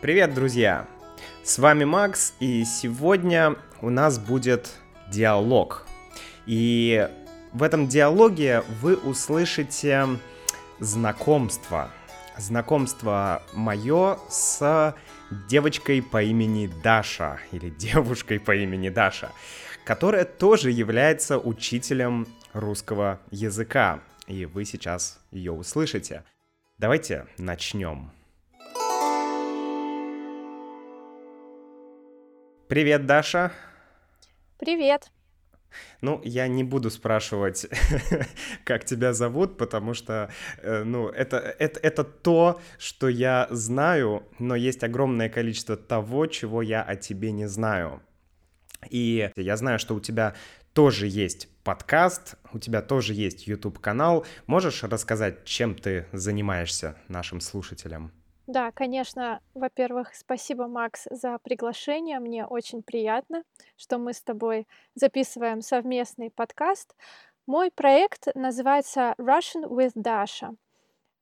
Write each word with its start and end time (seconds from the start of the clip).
Привет, 0.00 0.32
друзья! 0.32 0.86
С 1.42 1.58
вами 1.58 1.82
Макс, 1.82 2.32
и 2.38 2.64
сегодня 2.64 3.56
у 3.80 3.90
нас 3.90 4.20
будет 4.20 4.70
диалог. 5.10 5.88
И 6.46 7.10
в 7.52 7.64
этом 7.64 7.88
диалоге 7.88 8.62
вы 8.80 8.94
услышите 8.94 10.06
знакомство. 10.78 11.90
Знакомство 12.36 13.42
мое 13.54 14.18
с 14.28 14.94
девочкой 15.48 16.00
по 16.00 16.22
имени 16.22 16.70
Даша, 16.84 17.40
или 17.50 17.68
девушкой 17.68 18.38
по 18.38 18.54
имени 18.54 18.90
Даша, 18.90 19.32
которая 19.84 20.24
тоже 20.24 20.70
является 20.70 21.40
учителем 21.40 22.28
русского 22.52 23.18
языка. 23.32 23.98
И 24.28 24.44
вы 24.44 24.64
сейчас 24.64 25.18
ее 25.32 25.50
услышите. 25.50 26.22
Давайте 26.78 27.26
начнем. 27.36 28.12
Привет, 32.68 33.06
Даша. 33.06 33.50
Привет. 34.58 35.10
Ну, 36.02 36.20
я 36.22 36.48
не 36.48 36.64
буду 36.64 36.90
спрашивать, 36.90 37.66
как 38.64 38.84
тебя 38.84 39.14
зовут, 39.14 39.56
потому 39.56 39.94
что, 39.94 40.30
э, 40.58 40.84
ну, 40.84 41.08
это, 41.08 41.38
это, 41.38 41.80
это 41.80 42.04
то, 42.04 42.60
что 42.78 43.08
я 43.08 43.48
знаю, 43.50 44.22
но 44.38 44.54
есть 44.54 44.84
огромное 44.84 45.30
количество 45.30 45.78
того, 45.78 46.26
чего 46.26 46.60
я 46.60 46.82
о 46.82 46.94
тебе 46.94 47.32
не 47.32 47.48
знаю. 47.48 48.02
И 48.90 49.30
я 49.34 49.56
знаю, 49.56 49.78
что 49.78 49.94
у 49.94 50.00
тебя 50.00 50.34
тоже 50.74 51.06
есть 51.06 51.48
подкаст, 51.64 52.34
у 52.52 52.58
тебя 52.58 52.82
тоже 52.82 53.14
есть 53.14 53.46
YouTube-канал. 53.46 54.26
Можешь 54.46 54.82
рассказать, 54.82 55.46
чем 55.46 55.74
ты 55.74 56.06
занимаешься 56.12 56.96
нашим 57.08 57.40
слушателям? 57.40 58.12
Да, 58.48 58.72
конечно. 58.72 59.42
Во-первых, 59.52 60.14
спасибо, 60.14 60.68
Макс, 60.68 61.06
за 61.10 61.38
приглашение. 61.38 62.18
Мне 62.18 62.46
очень 62.46 62.82
приятно, 62.82 63.42
что 63.76 63.98
мы 63.98 64.14
с 64.14 64.22
тобой 64.22 64.66
записываем 64.94 65.60
совместный 65.60 66.30
подкаст. 66.30 66.96
Мой 67.46 67.70
проект 67.70 68.34
называется 68.34 69.14
Russian 69.18 69.68
with 69.68 69.92
Dasha. 69.96 70.56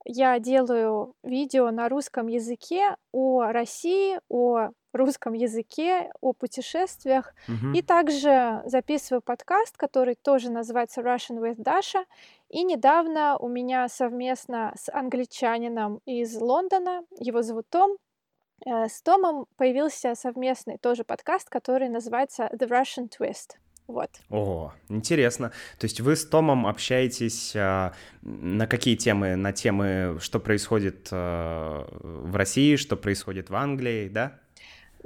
Я 0.05 0.39
делаю 0.39 1.15
видео 1.25 1.73
на 1.73 1.89
русском 1.89 2.29
языке 2.29 2.95
о 3.11 3.47
России, 3.51 4.21
о 4.29 4.71
русском 4.97 5.33
языке, 5.33 6.11
о 6.21 6.33
путешествиях. 6.33 7.35
Мгм. 7.49 7.75
И 7.75 7.83
также 7.83 8.63
записываю 8.67 9.23
подкаст, 9.23 9.77
который 9.77 10.15
тоже 10.15 10.51
называется 10.51 11.01
Russian 11.01 11.41
with 11.41 11.57
Dasha. 11.57 12.05
И 12.49 12.65
недавно 12.65 13.37
у 13.39 13.49
меня 13.49 13.89
совместно 13.89 14.73
с 14.77 14.93
англичанином 14.93 16.01
из 16.07 16.37
Лондона, 16.37 17.03
его 17.19 17.43
зовут 17.43 17.67
Том, 17.69 17.97
э, 18.65 18.89
с 18.89 19.03
Томом 19.03 19.47
появился 19.57 20.15
совместный 20.15 20.79
тоже 20.79 21.05
подкаст, 21.05 21.49
который 21.49 21.89
называется 21.89 22.49
The 22.53 22.69
Russian 22.69 23.09
Twist. 23.09 23.57
Вот. 23.87 24.11
О, 24.31 24.73
интересно. 24.89 25.53
То 25.79 25.85
есть 25.85 26.01
вы 26.01 26.17
с 26.17 26.25
Томом 26.25 26.67
общаетесь 26.67 27.55
а, 27.55 27.93
на 28.23 28.67
какие 28.67 28.97
темы? 28.97 29.37
На 29.37 29.53
темы, 29.53 30.19
что 30.21 30.41
происходит 30.41 31.09
а, 31.13 31.87
в 32.03 32.35
России, 32.35 32.77
что 32.77 32.97
происходит 32.97 33.49
в 33.49 33.55
Англии, 33.55 34.09
да? 34.09 34.41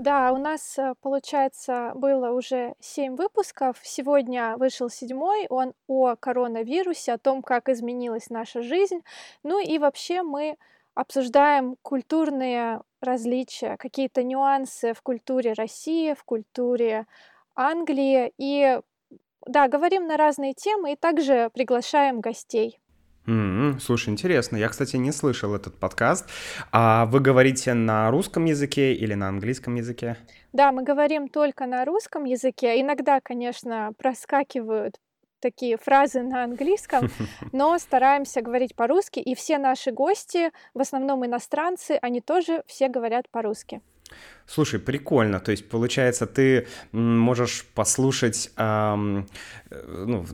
Да, 0.01 0.33
у 0.33 0.39
нас, 0.39 0.79
э, 0.79 0.95
получается, 1.03 1.93
было 1.95 2.31
уже 2.31 2.75
семь 2.81 3.17
выпусков. 3.17 3.77
Сегодня 3.83 4.56
вышел 4.56 4.89
седьмой. 4.89 5.47
Он 5.51 5.75
о 5.89 6.17
коронавирусе, 6.17 7.12
о 7.12 7.19
том, 7.19 7.43
как 7.43 7.69
изменилась 7.69 8.31
наша 8.31 8.62
жизнь. 8.62 9.01
Ну 9.43 9.61
и 9.61 9.78
вообще 9.78 10.23
мы 10.23 10.56
обсуждаем 10.95 11.77
культурные 11.83 12.81
различия, 13.03 13.77
какие-то 13.77 14.22
нюансы 14.22 14.94
в 14.94 15.03
культуре 15.03 15.53
России, 15.53 16.15
в 16.15 16.25
культуре 16.25 17.06
Англии. 17.55 18.32
И 18.38 18.81
да, 19.44 19.69
говорим 19.69 20.06
на 20.06 20.17
разные 20.17 20.55
темы 20.55 20.94
и 20.94 20.97
также 20.97 21.50
приглашаем 21.53 22.22
гостей. 22.22 22.81
М, 23.26 23.78
Слушай, 23.81 24.10
интересно. 24.10 24.56
Я, 24.56 24.69
кстати, 24.69 24.97
не 24.97 25.12
слышал 25.12 25.54
этот 25.54 25.78
подкаст. 25.78 26.28
А 26.72 27.06
вы 27.06 27.20
говорите 27.20 27.75
на 27.75 28.10
русском 28.10 28.44
языке 28.44 28.94
или 28.94 29.14
на 29.14 29.28
английском 29.28 29.75
языке? 29.75 30.16
Да, 30.53 30.72
мы 30.72 30.82
говорим 30.82 31.28
только 31.28 31.66
на 31.66 31.84
русском 31.84 32.25
языке. 32.25 32.81
Иногда, 32.81 33.20
конечно, 33.20 33.92
проскакивают 33.98 34.98
такие 35.41 35.76
фразы 35.76 36.22
на 36.22 36.44
английском, 36.44 37.08
но 37.53 37.78
стараемся 37.78 38.42
говорить 38.42 38.75
по-русски, 38.75 39.20
и 39.20 39.34
все 39.34 39.58
наши 39.58 39.91
гости, 39.91 40.50
в 40.75 40.81
основном 40.81 41.25
иностранцы, 41.25 41.98
они 42.02 42.20
тоже 42.20 42.62
все 42.66 42.88
говорят 42.88 43.28
по-русски. 43.31 43.81
Слушай, 44.47 44.81
прикольно. 44.81 45.38
То 45.38 45.53
есть, 45.53 45.69
получается, 45.69 46.26
ты 46.26 46.66
можешь 46.93 47.65
послушать, 47.75 48.50
ам, 48.56 49.26
э, 49.71 50.04
ну, 50.06 50.26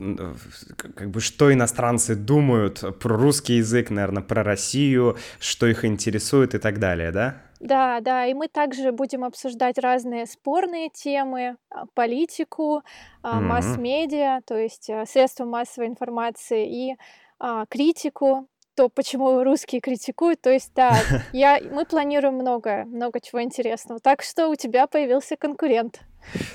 как 0.95 1.11
бы, 1.11 1.19
что 1.21 1.53
иностранцы 1.53 2.15
думают 2.15 2.83
про 2.99 3.15
русский 3.15 3.57
язык, 3.57 3.91
наверное, 3.91 4.23
про 4.23 4.43
Россию, 4.43 5.17
что 5.39 5.67
их 5.67 5.85
интересует 5.85 6.55
и 6.55 6.57
так 6.57 6.79
далее, 6.79 7.11
да? 7.11 7.43
Да, 7.59 7.99
да, 8.01 8.25
и 8.25 8.33
мы 8.33 8.47
также 8.47 8.91
будем 8.91 9.23
обсуждать 9.23 9.79
разные 9.79 10.27
спорные 10.27 10.89
темы, 10.89 11.57
а, 11.69 11.85
политику, 11.95 12.83
Мгм. 13.31 13.47
масс-медиа, 13.47 14.41
то 14.45 14.55
есть 14.57 14.89
а, 14.89 15.05
средства 15.05 15.45
массовой 15.45 15.87
информации 15.87 16.91
и 16.91 16.95
а, 17.39 17.65
критику, 17.67 18.47
то, 18.77 18.89
почему 18.89 19.43
русские 19.43 19.81
критикуют. 19.81 20.39
То 20.39 20.51
есть, 20.51 20.71
да, 20.75 20.95
я, 21.33 21.59
мы 21.71 21.83
планируем 21.83 22.35
много, 22.35 22.85
много 22.85 23.19
чего 23.19 23.41
интересного. 23.41 23.99
Так 23.99 24.21
что 24.21 24.49
у 24.49 24.55
тебя 24.55 24.85
появился 24.85 25.35
конкурент. 25.35 25.99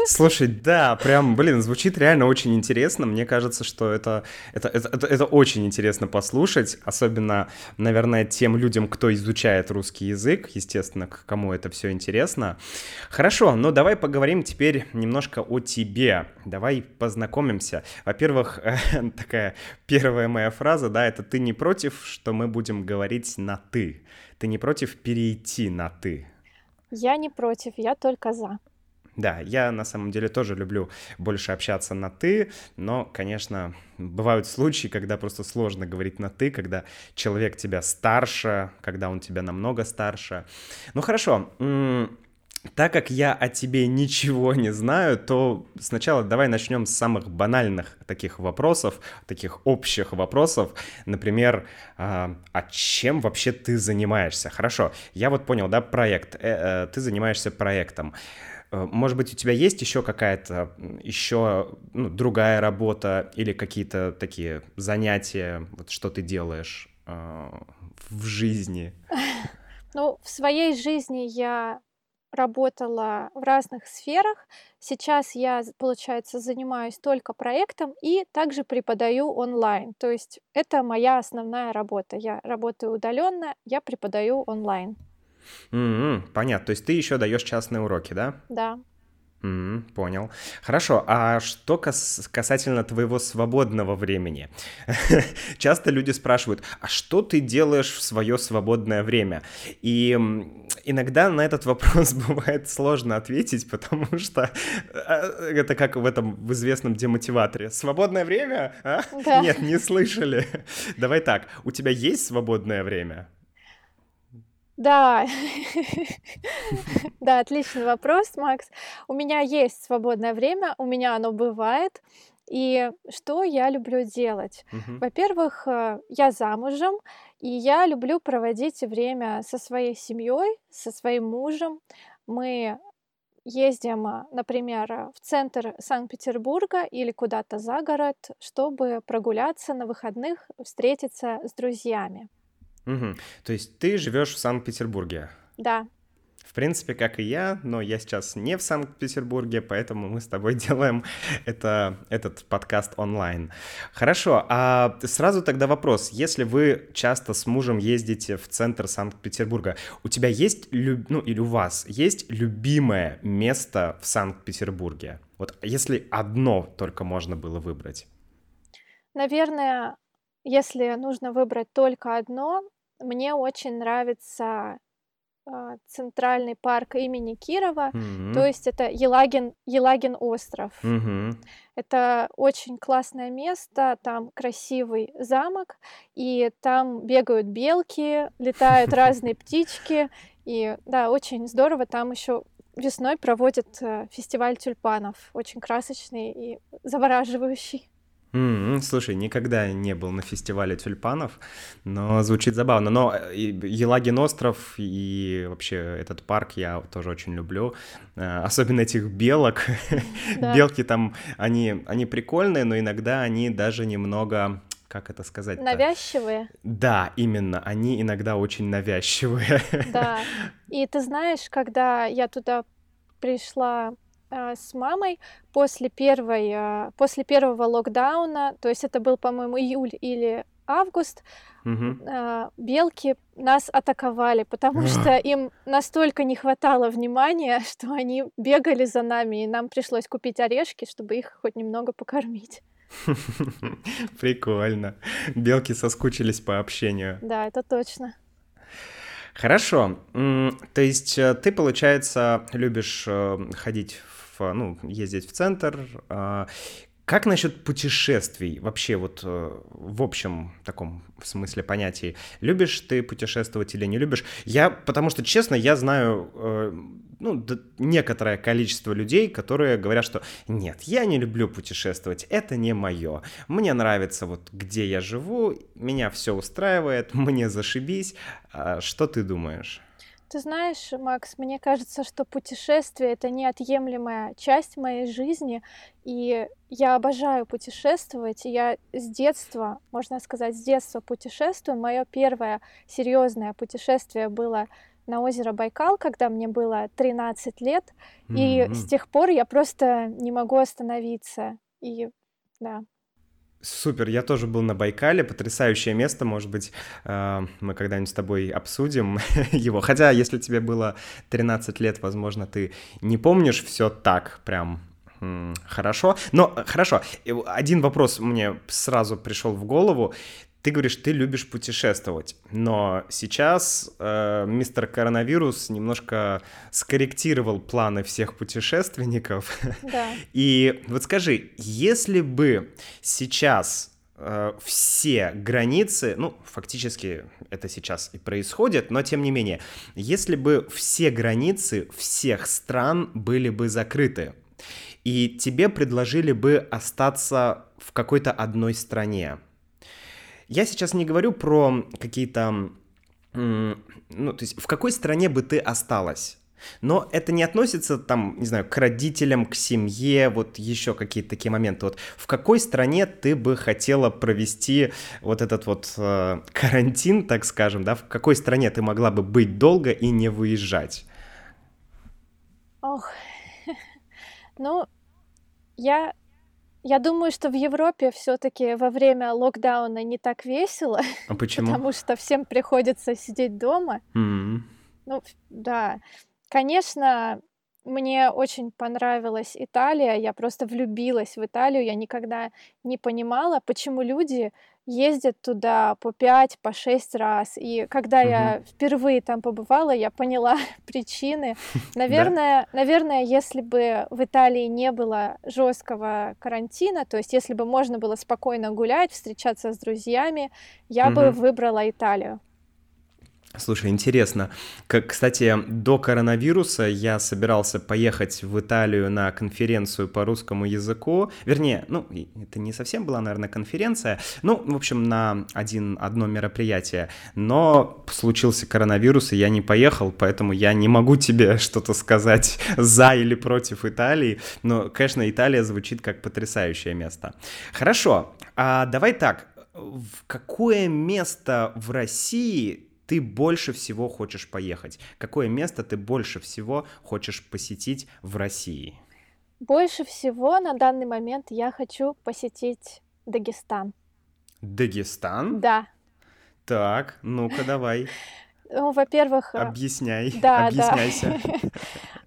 Слушай, 0.07 0.49
да, 0.49 0.97
прям, 0.97 1.37
блин, 1.37 1.63
звучит 1.63 1.99
реально 1.99 2.27
очень 2.27 2.55
интересно. 2.55 3.07
Мне 3.07 3.25
кажется, 3.25 3.65
что 3.65 3.93
это, 3.93 4.25
это, 4.53 4.69
это, 4.69 5.07
это, 5.07 5.25
очень 5.25 5.67
интересно 5.67 6.07
послушать, 6.07 6.79
особенно, 6.85 7.49
наверное, 7.77 8.25
тем 8.25 8.57
людям, 8.57 8.89
кто 8.89 9.13
изучает 9.13 9.71
русский 9.71 10.07
язык, 10.07 10.51
естественно, 10.55 11.07
к 11.07 11.25
кому 11.27 11.53
это 11.53 11.71
все 11.71 11.91
интересно. 11.91 12.59
Хорошо, 13.11 13.57
ну 13.57 13.71
давай 13.73 13.97
поговорим 13.97 14.43
теперь 14.43 14.87
немножко 14.93 15.41
о 15.41 15.61
тебе. 15.61 16.27
Давай 16.45 16.83
познакомимся. 16.83 17.85
Во-первых, 18.05 18.61
такая 19.17 19.55
первая 19.87 20.29
моя 20.29 20.51
фраза, 20.51 20.89
да, 20.89 21.07
это 21.07 21.23
ты 21.23 21.39
не 21.39 21.53
против, 21.53 22.03
что 22.05 22.33
мы 22.33 22.49
будем 22.49 22.85
говорить 22.85 23.39
на 23.39 23.57
ты. 23.57 24.03
Ты 24.39 24.47
не 24.49 24.59
против 24.59 24.97
перейти 24.97 25.71
на 25.71 25.89
ты. 25.89 26.27
Я 26.91 27.17
не 27.17 27.31
против, 27.31 27.75
я 27.77 27.95
только 27.95 28.33
за. 28.33 28.59
Да, 29.17 29.41
я 29.41 29.71
на 29.73 29.85
самом 29.85 30.11
деле 30.11 30.29
тоже 30.29 30.55
люблю 30.55 30.89
больше 31.19 31.53
общаться 31.53 31.95
на 31.95 32.09
«ты», 32.09 32.51
но, 32.77 33.05
конечно, 33.05 33.75
бывают 33.99 34.47
случаи, 34.47 34.89
когда 34.89 35.19
просто 35.19 35.45
сложно 35.45 35.85
говорить 35.85 36.19
на 36.19 36.31
«ты», 36.31 36.51
когда 36.51 36.85
человек 37.15 37.57
тебя 37.57 37.83
старше, 37.83 38.71
когда 38.81 39.11
он 39.11 39.21
тебя 39.21 39.43
намного 39.43 39.85
старше. 39.85 40.47
Ну 40.95 41.03
хорошо, 41.03 41.51
так 42.75 42.93
как 42.93 43.11
я 43.11 43.35
о 43.35 43.49
тебе 43.49 43.87
ничего 43.87 44.55
не 44.55 44.73
знаю, 44.73 45.19
то 45.19 45.67
сначала 45.81 46.23
давай 46.23 46.49
начнем 46.49 46.87
с 46.87 46.97
самых 46.97 47.29
банальных 47.29 47.99
таких 48.07 48.39
вопросов, 48.39 49.01
таких 49.27 49.67
общих 49.67 50.13
вопросов. 50.13 50.73
Например, 51.05 51.67
а, 51.99 52.37
а 52.53 52.63
чем 52.63 53.21
вообще 53.21 53.53
ты 53.53 53.77
занимаешься? 53.79 54.49
Хорошо, 54.49 54.93
я 55.13 55.29
вот 55.29 55.45
понял, 55.45 55.69
да, 55.69 55.81
проект. 55.81 56.37
Э, 56.37 56.85
э, 56.85 56.87
Ты 56.87 57.01
занимаешься 57.01 57.51
проектом. 57.51 58.15
Э, 58.73 58.89
Может 58.91 59.17
быть, 59.17 59.33
у 59.33 59.37
тебя 59.37 59.53
есть 59.53 59.81
еще 59.81 60.03
какая-то, 60.03 60.73
еще 61.03 61.77
ну, 61.93 62.09
другая 62.09 62.61
работа 62.61 63.31
или 63.37 63.53
какие-то 63.53 64.13
такие 64.13 64.63
занятия, 64.77 65.67
вот 65.73 65.91
что 65.91 66.11
ты 66.11 66.23
делаешь 66.23 66.89
э, 67.07 67.51
в 68.11 68.25
жизни? 68.25 68.93
Ну, 69.95 70.19
в 70.23 70.31
своей 70.31 70.75
жизни 70.75 71.27
я 71.29 71.83
работала 72.33 73.29
в 73.35 73.43
разных 73.43 73.87
сферах. 73.87 74.49
Сейчас 74.79 75.35
я, 75.35 75.63
получается, 75.77 76.41
занимаюсь 76.41 76.99
только 76.99 77.35
проектом 77.35 77.93
и 78.01 78.25
также 78.33 78.65
преподаю 78.65 79.31
онлайн. 79.31 79.93
То 79.99 80.11
есть 80.11 80.41
это 80.55 80.83
моя 80.83 81.19
основная 81.19 81.75
работа. 81.75 82.17
Я 82.17 82.41
работаю 82.43 82.95
удаленно, 82.95 83.55
я 83.67 83.83
преподаю 83.83 84.45
онлайн. 84.47 84.97
М, 85.73 86.25
Понятно, 86.33 86.67
то 86.67 86.71
есть 86.71 86.85
ты 86.85 86.93
еще 86.93 87.19
даешь 87.19 87.43
частные 87.43 87.81
уроки, 87.83 88.13
да? 88.15 88.41
Да. 88.49 88.79
М, 89.45 89.85
Понял. 89.97 90.31
Хорошо, 90.63 91.03
а 91.09 91.41
что 91.41 91.77
кас- 91.77 92.29
касательно 92.31 92.85
твоего 92.85 93.19
свободного 93.19 93.97
времени? 93.97 94.49
Часто 95.59 95.91
люди 95.91 96.13
спрашивают, 96.13 96.63
а 96.81 96.87
что 96.87 97.23
ты 97.23 97.41
делаешь 97.41 97.91
в 97.93 98.03
свое 98.03 98.39
свободное 98.39 99.03
время? 99.03 99.43
И 99.83 100.13
иногда 100.85 101.29
на 101.29 101.41
этот 101.45 101.67
вопрос 101.67 102.13
бывает 102.29 102.69
сложно 102.71 103.17
ответить, 103.17 103.69
потому 103.69 104.17
что 104.17 104.49
э, 104.95 105.11
это 105.57 105.75
как 105.75 105.97
в 105.97 106.07
этом 106.07 106.37
в 106.37 106.53
известном 106.53 106.95
демотиваторе. 106.95 107.69
Свободное 107.71 108.25
время? 108.25 108.77
а? 108.85 109.01
Да. 109.25 109.41
Нет, 109.41 109.61
не 109.61 109.79
слышали. 109.81 110.47
Давай 110.97 111.19
так, 111.19 111.49
у 111.65 111.73
тебя 111.73 111.91
есть 111.91 112.27
свободное 112.29 112.85
время? 112.85 113.29
Да, 114.83 115.27
да, 117.21 117.39
отличный 117.39 117.85
вопрос, 117.85 118.37
Макс. 118.37 118.69
У 119.07 119.15
меня 119.15 119.39
есть 119.39 119.85
свободное 119.85 120.35
время, 120.35 120.75
у 120.77 120.85
меня 120.85 121.15
оно 121.15 121.31
бывает. 121.31 122.03
И 122.51 122.91
что 123.09 123.45
я 123.45 123.71
люблю 123.71 124.03
делать? 124.03 124.65
Мгм. 124.73 124.99
Во-первых, 124.99 125.69
э, 125.69 126.01
я 126.09 126.33
замужем, 126.33 126.95
и 127.39 127.49
я 127.49 127.87
люблю 127.87 128.19
проводить 128.19 128.81
время 128.81 129.43
со 129.47 129.59
своей 129.59 129.95
семьей, 129.95 130.59
со 130.69 130.91
своим 130.91 131.27
мужем. 131.27 131.79
Мы 132.27 132.77
ездим, 133.45 134.05
а, 134.07 134.27
например, 134.33 134.93
а, 134.93 135.13
в 135.15 135.21
центр 135.21 135.75
Санкт-Петербурга 135.79 136.83
или 136.83 137.13
куда-то 137.13 137.59
за 137.59 137.83
город, 137.83 138.17
чтобы 138.41 139.01
прогуляться 139.07 139.75
на 139.75 139.87
выходных, 139.87 140.51
встретиться 140.65 141.39
с 141.45 141.55
друзьями. 141.55 142.29
Мгм. 142.85 143.17
То 143.45 143.53
есть 143.53 143.79
ты 143.79 143.99
живешь 143.99 144.35
в 144.35 144.39
Санкт-Петербурге? 144.39 145.31
Да. 145.57 145.87
В 146.53 146.55
принципе, 146.55 146.95
как 146.95 147.19
и 147.19 147.23
я, 147.23 147.61
но 147.63 147.81
я 147.81 147.99
сейчас 147.99 148.37
не 148.37 148.59
в 148.59 148.63
Санкт-Петербурге, 148.63 149.63
поэтому 149.63 150.09
мы 150.11 150.21
с 150.21 150.27
тобой 150.27 150.55
делаем 150.67 151.03
это, 151.47 151.97
этот 152.11 152.45
подкаст 152.45 152.93
онлайн. 152.99 153.51
Хорошо, 153.93 154.45
а 154.49 154.99
сразу 155.03 155.43
тогда 155.43 155.67
вопрос. 155.67 156.11
Если 156.11 156.45
вы 156.45 156.91
часто 156.93 157.33
с 157.33 157.47
мужем 157.47 157.79
ездите 157.79 158.37
в 158.37 158.49
центр 158.49 158.87
Санкт-Петербурга, 158.87 159.77
у 160.05 160.09
тебя 160.09 160.29
есть, 160.29 160.69
люб... 160.73 161.09
ну 161.09 161.21
или 161.21 161.39
у 161.39 161.47
вас 161.47 161.87
есть 161.89 162.31
любимое 162.31 163.19
место 163.23 163.99
в 164.03 164.07
Санкт-Петербурге? 164.07 165.21
Вот 165.39 165.57
если 165.63 166.07
одно 166.11 166.71
только 166.77 167.03
можно 167.05 167.35
было 167.35 167.61
выбрать. 167.61 168.07
Наверное, 169.15 169.97
если 170.45 170.97
нужно 170.97 171.33
выбрать 171.33 171.73
только 171.73 172.17
одно, 172.17 172.63
мне 173.03 173.35
очень 173.35 173.79
нравится 173.79 174.79
а, 175.45 175.77
центральный 175.87 176.55
парк 176.55 176.95
имени 176.95 177.35
Кирова, 177.35 177.91
то 177.93 177.99
Мгм. 177.99 178.47
есть 178.47 178.67
это 178.67 178.89
Елагин, 178.89 179.55
Елагин 179.67 180.17
остров. 180.19 180.73
Мгм. 180.85 181.37
Это 181.75 182.29
очень 182.37 182.79
классное 182.79 183.31
место, 183.31 183.99
там 184.03 184.31
красивый 184.35 185.13
замок, 185.19 185.79
и 186.15 186.51
там 186.61 187.07
бегают 187.07 187.47
белки, 187.47 188.29
летают 188.39 188.93
разные 188.95 189.35
птички, 189.35 190.09
и 190.45 190.77
да, 190.87 191.11
очень 191.11 191.49
здорово. 191.49 191.87
Там 191.87 192.13
еще 192.13 192.45
весной 192.77 193.17
проводят 193.17 193.83
э, 193.83 194.07
фестиваль 194.11 194.57
тюльпанов, 194.57 195.31
очень 195.35 195.61
красочный 195.61 196.31
и 196.31 196.59
завораживающий. 196.85 197.91
М, 198.35 198.81
Слушай, 198.81 199.15
никогда 199.15 199.71
не 199.73 199.95
был 199.95 200.11
на 200.11 200.23
фестивале 200.23 200.75
тюльпанов, 200.77 201.39
но 201.85 202.23
звучит 202.23 202.55
забавно. 202.55 202.91
Но 202.91 203.15
э, 203.15 203.35
Елагин 203.35 204.19
остров 204.19 204.75
и 204.79 205.45
вообще 205.49 205.77
этот 205.77 206.23
парк 206.23 206.53
я 206.57 206.81
тоже 206.81 207.11
очень 207.11 207.35
люблю. 207.35 207.75
Э, 208.17 208.39
Особенно 208.45 208.81
этих 208.81 209.05
белок. 209.11 209.63
Да. 210.41 210.55
Белки 210.55 210.83
там, 210.83 211.15
они, 211.37 211.83
они 211.87 212.07
прикольные, 212.07 212.65
но 212.65 212.79
иногда 212.79 213.21
они 213.21 213.51
даже 213.51 213.85
немного, 213.85 214.63
как 214.89 215.11
это 215.11 215.23
сказать-то? 215.25 215.63
Навязчивые, 215.65 216.49
Да, 216.63 217.13
именно, 217.17 217.61
они 217.61 218.01
иногда 218.01 218.37
очень 218.37 218.71
навязчивые. 218.71 219.61
да. 219.93 220.19
И 220.71 220.87
ты 220.87 221.01
знаешь, 221.01 221.51
когда 221.51 222.07
я 222.07 222.29
туда 222.29 222.65
пришла 223.21 223.93
с 224.33 224.75
мамой 224.75 225.21
после 225.53 225.89
первой, 225.89 226.53
а, 226.53 226.91
после 226.97 227.25
первого 227.25 227.65
локдауна, 227.65 228.57
то 228.61 228.69
есть 228.69 228.85
это 228.85 229.01
был, 229.01 229.17
по-моему, 229.17 229.59
июль 229.59 229.93
или 230.01 230.45
август, 230.67 231.23
а, 231.65 232.51
белки 232.57 233.17
нас 233.37 233.71
атаковали, 233.73 234.45
потому 234.45 234.87
что 234.87 235.17
им 235.17 235.51
настолько 235.67 236.25
не 236.25 236.37
хватало 236.37 236.91
внимания, 236.91 237.61
что 237.71 237.93
они 237.93 238.25
бегали 238.37 238.85
за 238.85 239.03
нами, 239.03 239.45
и 239.45 239.47
нам 239.47 239.69
пришлось 239.69 240.09
купить 240.09 240.41
орешки, 240.41 240.87
чтобы 240.91 241.17
их 241.17 241.39
хоть 241.43 241.57
немного 241.57 241.93
покормить. 241.93 242.63
Прикольно. 244.21 244.95
Белки 245.35 245.73
соскучились 245.73 246.41
по 246.41 246.59
общению. 246.59 247.19
Да, 247.23 247.47
это 247.47 247.63
точно. 247.63 248.15
Хорошо. 249.35 249.99
То 250.13 250.83
есть 250.83 251.19
э, 251.19 251.35
ты, 251.35 251.53
получается, 251.53 252.47
любишь 252.53 253.05
э, 253.07 253.39
ходить 253.55 253.95
в, 253.95 254.22
ну, 254.39 254.79
ездить 254.83 255.29
в 255.29 255.33
центр. 255.33 255.87
а, 256.09 256.47
Как 257.05 257.27
насчет 257.27 257.65
путешествий? 257.65 258.59
Вообще 258.61 258.97
вот 258.97 259.21
э, 259.25 259.61
в 259.71 260.03
общем 260.03 260.53
таком 260.65 261.03
смысле 261.23 261.63
понятии. 261.63 262.17
Любишь 262.41 262.81
ты 262.81 263.03
путешествовать 263.03 263.75
или 263.75 263.87
не 263.87 263.99
любишь? 263.99 264.25
Я, 264.45 264.71
потому 264.71 265.11
что, 265.11 265.23
честно, 265.25 265.55
я 265.57 265.77
знаю 265.77 266.31
э, 266.35 266.73
ну, 267.21 267.47
некоторое 267.79 268.37
количество 268.37 268.93
людей, 268.93 269.29
которые 269.29 269.77
говорят, 269.77 270.05
что 270.05 270.23
нет, 270.49 270.83
я 270.83 271.05
не 271.05 271.19
люблю 271.19 271.49
путешествовать, 271.49 272.25
это 272.31 272.57
не 272.57 272.73
мое. 272.73 273.23
Мне 273.49 273.75
нравится 273.75 274.27
вот 274.27 274.49
где 274.53 274.87
я 274.87 275.01
живу, 275.01 275.57
меня 275.75 276.09
все 276.11 276.35
устраивает, 276.35 277.15
мне 277.15 277.49
зашибись. 277.49 278.15
А 278.53 278.81
Что 278.81 279.07
ты 279.07 279.23
думаешь? 279.23 279.81
Ты 280.33 280.39
знаешь, 280.39 280.93
Макс, 280.93 281.37
мне 281.37 281.59
кажется, 281.59 282.05
что 282.05 282.25
путешествие 282.25 283.13
это 283.13 283.29
неотъемлемая 283.29 284.33
часть 284.33 284.79
моей 284.79 285.05
жизни, 285.05 285.63
и 286.05 286.49
я 286.71 286.95
обожаю 286.95 287.45
путешествовать. 287.45 288.47
Я 288.47 288.79
с 288.95 289.11
детства, 289.11 289.79
можно 289.91 290.21
сказать, 290.21 290.57
с 290.57 290.63
детства 290.63 291.01
путешествую. 291.01 291.79
Мое 291.79 292.07
первое 292.11 292.63
серьезное 292.87 293.53
путешествие 293.53 294.31
было 294.31 294.69
на 295.07 295.21
озеро 295.21 295.53
Байкал, 295.53 295.99
когда 295.99 296.31
мне 296.31 296.49
было 296.49 296.89
13 296.97 297.61
лет, 297.61 297.93
и 298.31 298.67
с 298.73 298.87
тех 298.87 299.09
пор 299.09 299.29
я 299.29 299.45
просто 299.45 300.07
не 300.07 300.33
могу 300.33 300.57
остановиться. 300.57 301.59
И 301.83 302.09
да. 302.59 302.85
Супер, 303.63 304.09
я 304.09 304.23
тоже 304.23 304.49
был 304.49 304.63
на 304.63 304.75
Байкале, 304.75 305.23
потрясающее 305.23 305.95
место, 305.95 306.25
может 306.25 306.51
быть, 306.51 306.73
э, 307.05 307.47
мы 307.61 307.75
когда-нибудь 307.75 308.09
с 308.09 308.13
тобой 308.13 308.49
обсудим 308.49 309.19
его. 309.53 309.81
Хотя, 309.81 310.11
если 310.11 310.39
тебе 310.39 310.59
было 310.59 310.97
13 311.31 311.81
лет, 311.81 312.03
возможно, 312.03 312.47
ты 312.47 312.73
не 313.01 313.19
помнишь 313.19 313.65
все 313.65 313.89
так 313.89 314.41
прям 314.45 314.81
хорошо. 315.65 316.17
Но 316.33 316.53
э, 316.57 316.65
хорошо, 316.67 317.03
э, 317.25 317.33
один 317.47 317.81
вопрос 317.81 318.19
мне 318.19 318.57
сразу 318.67 319.17
пришел 319.17 319.53
в 319.53 319.65
голову. 319.65 320.13
Ты 320.63 320.71
говоришь, 320.71 320.95
ты 320.95 321.11
любишь 321.11 321.51
путешествовать, 321.51 322.37
но 322.53 323.05
сейчас 323.09 323.91
э, 323.99 324.45
мистер 324.47 324.87
коронавирус 324.87 325.71
немножко 325.71 326.41
скорректировал 326.71 327.59
планы 327.59 328.05
всех 328.05 328.37
путешественников. 328.37 329.59
Да. 329.83 330.15
И 330.33 330.85
вот 330.87 331.03
скажи, 331.03 331.51
если 331.57 332.21
бы 332.21 332.73
сейчас 333.01 333.91
э, 334.17 334.53
все 334.63 335.33
границы, 335.35 336.15
ну, 336.17 336.37
фактически 336.45 337.25
это 337.51 337.69
сейчас 337.69 338.11
и 338.13 338.19
происходит, 338.19 338.93
но 338.93 339.03
тем 339.03 339.23
не 339.23 339.33
менее, 339.33 339.59
если 339.97 340.37
бы 340.37 340.69
все 340.73 341.11
границы 341.11 341.89
всех 341.97 342.47
стран 342.47 343.11
были 343.15 343.49
бы 343.49 343.69
закрыты, 343.69 344.35
и 345.03 345.29
тебе 345.29 345.69
предложили 345.69 346.31
бы 346.31 346.69
остаться 346.71 347.65
в 347.79 347.91
какой-то 347.91 348.31
одной 348.31 348.75
стране, 348.75 349.39
я 350.53 350.67
сейчас 350.67 350.95
не 350.95 351.05
говорю 351.05 351.33
про 351.33 351.85
какие-то... 351.99 352.71
Ну, 353.35 354.33
то 354.35 354.43
есть 354.43 354.61
в 354.61 354.67
какой 354.67 354.93
стране 354.93 355.31
бы 355.31 355.43
ты 355.43 355.59
осталась? 355.59 356.39
Но 356.81 357.09
это 357.11 357.33
не 357.33 357.43
относится, 357.43 357.99
там, 357.99 358.37
не 358.39 358.47
знаю, 358.47 358.69
к 358.69 358.77
родителям, 358.77 359.47
к 359.47 359.55
семье, 359.55 360.29
вот 360.29 360.59
еще 360.59 360.95
какие-то 360.95 361.31
такие 361.31 361.51
моменты. 361.51 361.87
Вот 361.87 361.99
в 362.17 362.27
какой 362.27 362.61
стране 362.61 363.07
ты 363.07 363.35
бы 363.35 363.57
хотела 363.57 364.11
провести 364.11 364.93
вот 365.23 365.41
этот 365.41 365.67
вот 365.67 365.93
э, 365.97 366.41
карантин, 366.53 367.27
так 367.27 367.45
скажем, 367.45 367.83
да? 367.83 367.95
В 367.95 368.07
какой 368.07 368.37
стране 368.37 368.71
ты 368.71 368.83
могла 368.83 369.11
бы 369.11 369.23
быть 369.23 369.59
долго 369.59 369.91
и 369.91 370.11
не 370.11 370.29
выезжать? 370.29 371.07
Ох, 372.83 373.09
ну, 374.59 374.87
я 375.77 376.13
я 376.83 376.99
думаю, 376.99 377.33
что 377.33 377.49
в 377.51 377.55
Европе 377.55 378.11
все-таки 378.11 378.75
во 378.75 378.91
время 378.91 379.33
локдауна 379.33 380.03
не 380.05 380.19
так 380.19 380.45
весело, 380.45 381.01
А 381.29 381.35
почему? 381.35 381.67
потому 381.69 381.93
что 381.93 382.17
всем 382.17 382.45
приходится 382.45 383.15
сидеть 383.15 383.59
дома. 383.59 384.01
М, 384.15 384.65
Ну, 385.07 385.23
да, 385.51 385.99
конечно, 386.49 387.41
мне 387.85 388.31
очень 388.31 388.71
понравилась 388.73 389.57
Италия, 389.57 390.15
я 390.15 390.33
просто 390.33 390.67
влюбилась 390.67 391.37
в 391.37 391.45
Италию, 391.45 391.85
я 391.85 391.95
никогда 391.95 392.51
не 392.85 392.99
понимала, 392.99 393.61
почему 393.65 394.03
люди 394.03 394.53
ездят 394.87 395.41
туда 395.41 395.95
по 395.97 396.13
пять, 396.13 396.59
по 396.61 396.73
шесть 396.73 397.15
раз. 397.15 397.57
И 397.57 397.87
когда 397.89 398.23
я 398.23 398.57
мгм. 398.57 398.65
впервые 398.65 399.21
там 399.21 399.41
побывала, 399.41 399.93
я 399.93 400.11
поняла 400.11 400.57
причины. 400.87 401.55
Да? 401.95 402.01
Наверное, 402.01 402.67
наверное, 402.73 403.23
если 403.23 403.61
бы 403.61 404.07
в 404.11 404.25
Италии 404.25 404.67
не 404.67 404.93
было 404.93 405.39
жесткого 405.45 406.35
карантина, 406.39 407.05
то 407.05 407.17
есть 407.17 407.33
если 407.33 407.55
бы 407.55 407.65
можно 407.65 407.99
было 407.99 408.17
спокойно 408.17 408.71
гулять, 408.73 409.13
встречаться 409.13 409.73
с 409.73 409.79
друзьями, 409.79 410.51
я 410.89 411.11
бы 411.11 411.31
Мгм. 411.31 411.33
выбрала 411.33 411.89
Италию. 411.89 412.41
Слушай, 413.59 413.91
интересно. 413.91 414.49
Как, 414.87 415.09
кстати, 415.09 415.55
до 415.69 415.99
коронавируса 415.99 416.85
я 416.85 417.19
собирался 417.19 417.79
поехать 417.81 418.43
в 418.43 418.59
Италию 418.59 419.11
на 419.11 419.31
конференцию 419.31 420.09
по 420.09 420.25
русскому 420.25 420.65
языку. 420.65 421.31
Вернее, 421.45 421.85
ну, 421.89 422.07
это 422.41 422.59
не 422.59 422.73
совсем 422.73 423.05
была, 423.05 423.21
наверное, 423.21 423.51
конференция. 423.51 424.21
Ну, 424.43 424.57
в 424.65 424.75
общем, 424.75 425.03
на 425.03 425.47
один, 425.53 425.99
одно 426.01 426.27
мероприятие. 426.27 427.11
Но 427.35 428.03
случился 428.11 428.67
коронавирус, 428.67 429.33
и 429.33 429.37
я 429.37 429.51
не 429.51 429.61
поехал, 429.61 430.13
поэтому 430.13 430.53
я 430.53 430.73
не 430.73 430.89
могу 430.89 431.17
тебе 431.17 431.59
что-то 431.59 431.93
сказать 431.93 432.59
за 432.79 433.15
или 433.15 433.35
против 433.35 433.85
Италии. 433.85 434.41
Но, 434.63 434.89
конечно, 434.89 435.29
Италия 435.29 435.63
звучит 435.63 436.01
как 436.01 436.23
потрясающее 436.23 436.95
место. 436.95 437.35
Хорошо, 437.75 438.35
а 438.57 438.87
давай 438.87 439.13
так. 439.13 439.49
В 439.75 440.27
какое 440.27 440.89
место 440.89 441.73
в 441.77 441.91
России 441.91 442.92
ты 443.13 443.21
больше 443.21 443.75
всего 443.75 444.09
хочешь 444.09 444.51
поехать? 444.51 444.99
Какое 445.19 445.47
место 445.47 445.85
ты 445.85 445.99
больше 445.99 446.41
всего 446.41 446.87
хочешь 447.03 447.47
посетить 447.47 448.09
в 448.23 448.39
России? 448.39 448.95
Больше 449.61 450.07
всего 450.07 450.59
на 450.61 450.73
данный 450.73 451.05
момент 451.05 451.49
я 451.51 451.73
хочу 451.73 452.15
посетить 452.25 453.03
Дагестан. 453.27 453.93
Дагестан? 454.63 455.61
Да. 455.61 455.89
Так, 456.65 457.19
ну-ка 457.21 457.65
давай. 457.65 458.09
Ну, 458.73 458.93
во-первых... 458.93 459.55
Э, 459.55 459.59
Объясняй, 459.59 460.33
да, 460.41 460.69
объясняйся. 460.69 461.39
Да. 461.45 461.53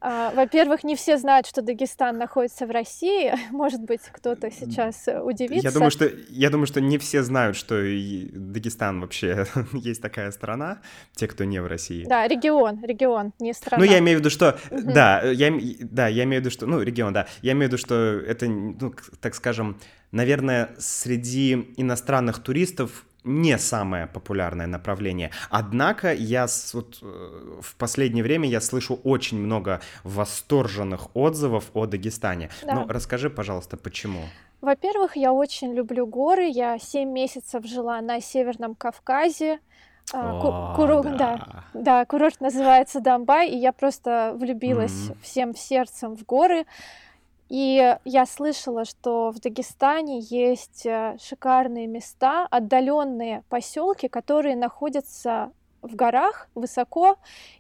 Во-первых, 0.36 0.84
не 0.84 0.96
все 0.96 1.18
знают, 1.18 1.48
что 1.48 1.64
Дагестан 1.64 2.20
находится 2.20 2.68
в 2.68 2.72
России. 2.72 3.34
Может 3.52 3.82
быть, 3.82 4.02
кто-то 4.12 4.52
сейчас 4.52 5.08
э, 5.08 5.20
удивится. 5.20 5.68
Я 5.68 5.74
думаю, 5.74 5.90
что, 5.90 6.08
я 6.30 6.50
думаю, 6.52 6.68
что 6.68 6.80
не 6.80 7.00
все 7.00 7.24
знают, 7.24 7.58
что 7.58 7.76
Дагестан 7.76 9.02
вообще 9.02 9.48
есть 9.74 10.02
такая 10.04 10.30
страна, 10.30 10.80
те, 11.16 11.28
кто 11.28 11.44
не 11.44 11.60
в 11.60 11.66
России. 11.66 12.06
Да, 12.06 12.28
регион, 12.28 12.84
регион, 12.86 13.34
не 13.40 13.54
страна. 13.54 13.84
Ну, 13.84 13.92
я 13.92 13.98
имею 13.98 14.18
в 14.18 14.22
виду, 14.22 14.30
что... 14.30 14.60
Угу. 14.70 14.94
Да, 14.94 15.24
я, 15.24 15.52
да, 15.80 16.08
я 16.08 16.24
имею 16.26 16.42
в 16.42 16.46
виду, 16.46 16.52
что... 16.52 16.68
Ну, 16.68 16.82
регион, 16.82 17.14
да. 17.14 17.28
Я 17.42 17.54
имею 17.54 17.70
в 17.70 17.74
виду, 17.74 17.78
что 17.80 17.96
это, 17.96 18.48
ну, 18.48 18.94
так 19.20 19.34
скажем, 19.34 19.80
наверное, 20.12 20.70
среди 20.78 21.74
иностранных 21.78 22.44
туристов 22.44 23.06
не 23.26 23.58
самое 23.58 24.08
популярное 24.08 24.68
направление. 24.68 25.32
Однако 25.50 26.14
я 26.14 26.48
вот, 26.74 27.00
э, 27.02 27.60
в 27.62 27.76
последнее 27.76 28.24
время 28.24 28.48
я 28.48 28.62
слышу 28.62 29.00
очень 29.04 29.40
много 29.40 29.82
восторженных 30.04 31.16
отзывов 31.16 31.66
о 31.74 31.86
Дагестане. 31.88 32.50
Да. 32.64 32.76
Ну, 32.76 32.88
расскажи, 32.88 33.30
пожалуйста, 33.30 33.78
почему? 33.78 34.22
Во-первых, 34.62 35.16
я 35.18 35.34
очень 35.34 35.74
люблю 35.74 36.08
горы. 36.08 36.48
Я 36.48 36.80
7 36.80 37.10
месяцев 37.10 37.66
жила 37.66 38.00
на 38.02 38.22
Северном 38.22 38.76
Кавказе. 38.76 39.60
А, 40.14 40.40
О, 40.40 40.76
куру... 40.76 41.04
да. 41.04 41.14
да, 41.18 41.64
да, 41.74 42.06
курорт 42.06 42.40
называется 42.40 43.00
Дамбай, 43.00 43.50
и 43.50 43.58
я 43.58 43.72
просто 43.72 44.36
влюбилась 44.36 45.10
mm-hmm. 45.10 45.18
всем 45.22 45.56
сердцем 45.56 46.16
в 46.16 46.24
горы. 46.26 46.66
И 47.50 47.96
я 48.06 48.26
слышала, 48.26 48.86
что 48.86 49.32
в 49.32 49.40
Дагестане 49.40 50.20
есть 50.20 50.86
э, 50.86 51.16
шикарные 51.22 51.86
места, 51.86 52.48
отдаленные 52.50 53.44
поселки, 53.50 54.08
которые 54.08 54.56
находятся 54.56 55.52
в 55.84 55.96
горах 55.96 56.50
высоко, 56.56 57.18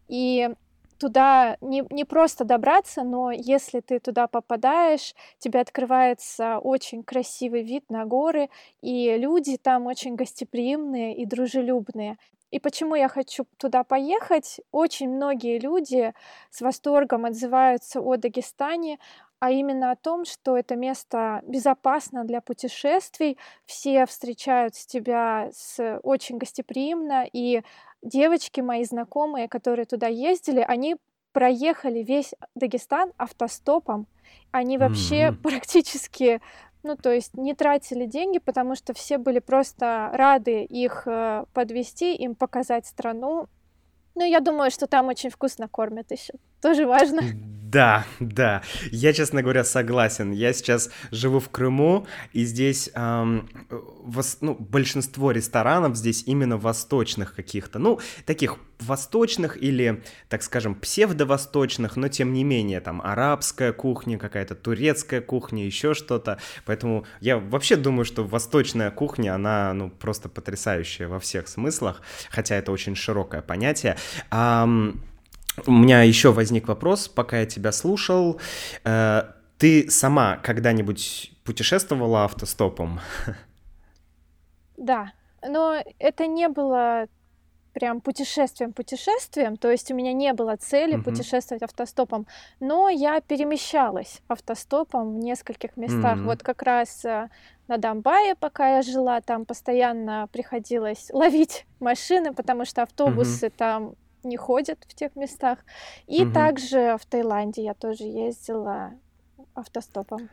и 0.07 0.49
туда 0.97 1.57
не, 1.61 1.83
не 1.91 2.03
просто 2.03 2.45
добраться, 2.45 3.03
но 3.03 3.31
если 3.31 3.79
ты 3.81 3.99
туда 3.99 4.27
попадаешь, 4.27 5.13
тебе 5.37 5.59
открывается 5.59 6.57
очень 6.59 7.03
красивый 7.03 7.63
вид 7.63 7.83
на 7.89 8.05
горы, 8.05 8.49
и 8.81 9.15
люди 9.17 9.57
там 9.57 9.85
очень 9.85 10.15
гостеприимные 10.15 11.15
и 11.15 11.25
дружелюбные. 11.25 12.17
И 12.51 12.59
почему 12.59 12.95
я 12.95 13.09
хочу 13.09 13.45
туда 13.57 13.83
поехать? 13.83 14.61
Очень 14.71 15.09
многие 15.09 15.59
люди 15.59 16.13
с 16.51 16.61
восторгом 16.61 17.25
отзываются 17.25 17.99
о 17.99 18.15
Дагестане, 18.15 18.97
а 19.39 19.51
именно 19.51 19.91
о 19.91 19.95
том, 19.95 20.25
что 20.25 20.57
это 20.57 20.75
место 20.75 21.41
безопасно 21.45 22.23
для 22.23 22.41
путешествий, 22.41 23.37
все 23.65 24.05
встречают 24.05 24.73
тебя 24.73 25.49
с 25.53 25.99
очень 26.03 26.37
гостеприимно, 26.37 27.27
и 27.31 27.61
девочки 28.01 28.61
мои 28.61 28.83
знакомые, 28.83 29.47
которые 29.47 29.85
туда 29.85 30.07
ездили, 30.07 30.63
они 30.65 30.95
проехали 31.35 31.99
весь 31.99 32.33
Дагестан 32.55 33.11
автостопом. 33.17 34.07
Они 34.51 34.77
вообще 34.77 35.27
mm-hmm. 35.27 35.35
практически, 35.43 36.41
ну 36.81 36.95
то 36.95 37.11
есть 37.11 37.33
не 37.33 37.53
тратили 37.53 38.05
деньги, 38.05 38.39
потому 38.39 38.75
что 38.75 38.93
все 38.93 39.17
были 39.17 39.39
просто 39.39 40.11
рады 40.13 40.63
их 40.63 41.03
э, 41.05 41.43
подвести, 41.53 42.15
им 42.15 42.35
показать 42.35 42.85
страну. 42.85 43.47
Ну 44.15 44.23
я 44.23 44.39
думаю, 44.39 44.71
что 44.71 44.87
там 44.87 45.07
очень 45.07 45.29
вкусно 45.29 45.67
кормят 45.67 46.09
еще, 46.11 46.35
тоже 46.61 46.85
важно. 46.85 47.21
Да, 47.75 48.05
да. 48.21 48.61
Я, 48.91 49.11
честно 49.11 49.41
говоря, 49.41 49.65
согласен. 49.65 50.31
Я 50.31 50.53
сейчас 50.53 50.89
живу 51.11 51.39
в 51.41 51.49
Крыму, 51.49 52.07
и 52.31 52.45
здесь 52.45 52.89
эм, 52.93 53.49
вос, 53.69 54.37
ну, 54.39 54.55
большинство 54.57 55.31
ресторанов 55.31 55.97
здесь 55.97 56.23
именно 56.25 56.57
восточных 56.57 57.35
каких-то. 57.35 57.77
Ну, 57.77 57.99
таких 58.25 58.59
восточных 58.79 59.61
или, 59.61 60.03
так 60.29 60.43
скажем, 60.43 60.75
псевдовосточных, 60.75 61.97
но 61.97 62.07
тем 62.07 62.31
не 62.31 62.45
менее, 62.45 62.79
там, 62.79 63.01
арабская 63.01 63.73
кухня, 63.73 64.17
какая-то 64.17 64.55
турецкая 64.55 65.19
кухня, 65.19 65.65
еще 65.65 65.93
что-то. 65.93 66.37
Поэтому 66.65 67.05
я 67.19 67.37
вообще 67.37 67.75
думаю, 67.75 68.05
что 68.05 68.23
восточная 68.23 68.89
кухня, 68.89 69.35
она, 69.35 69.73
ну, 69.73 69.89
просто 69.89 70.29
потрясающая 70.29 71.09
во 71.09 71.19
всех 71.19 71.49
смыслах, 71.49 72.01
хотя 72.29 72.55
это 72.55 72.71
очень 72.71 72.95
широкое 72.95 73.41
понятие. 73.41 73.97
Эм, 74.31 75.01
у 75.65 75.71
меня 75.71 76.03
еще 76.03 76.31
возник 76.31 76.67
вопрос, 76.67 77.07
пока 77.07 77.39
я 77.39 77.45
тебя 77.45 77.71
слушал. 77.71 78.39
Э, 78.83 79.23
ты 79.57 79.89
сама 79.89 80.37
когда-нибудь 80.37 81.31
путешествовала 81.43 82.25
автостопом? 82.25 82.99
Да, 84.77 85.13
но 85.41 85.81
это 85.99 86.27
не 86.27 86.49
было 86.49 87.07
прям 87.75 87.99
путешествием-путешествием, 87.99 89.57
то 89.57 89.69
есть 89.69 89.91
у 89.91 89.95
меня 89.95 90.13
не 90.13 90.31
было 90.33 90.55
цели 90.55 90.97
uh-huh. 90.97 91.03
путешествовать 91.03 91.61
автостопом, 91.61 92.25
но 92.61 92.87
я 92.87 93.19
перемещалась 93.19 94.21
автостопом 94.29 95.15
в 95.15 95.19
нескольких 95.19 95.75
местах. 95.75 96.17
Uh-huh. 96.17 96.25
Вот 96.25 96.41
как 96.41 96.63
раз 96.63 97.03
э, 97.03 97.29
на 97.67 97.77
Дамбае, 97.77 98.35
пока 98.35 98.77
я 98.77 98.81
жила, 98.81 99.19
там 99.19 99.45
постоянно 99.45 100.29
приходилось 100.31 101.09
ловить 101.11 101.65
машины, 101.81 102.33
потому 102.33 102.63
что 102.63 102.83
автобусы 102.83 103.47
uh-huh. 103.47 103.53
там 103.57 103.95
не 104.25 104.37
ходят 104.37 104.79
в 104.87 104.93
тех 104.93 105.15
местах. 105.15 105.59
И 106.07 106.23
угу. 106.23 106.33
также 106.33 106.97
в 106.99 107.05
Таиланде 107.05 107.63
я 107.63 107.73
тоже 107.73 108.03
ездила 108.03 108.93
автостопом. 109.53 110.29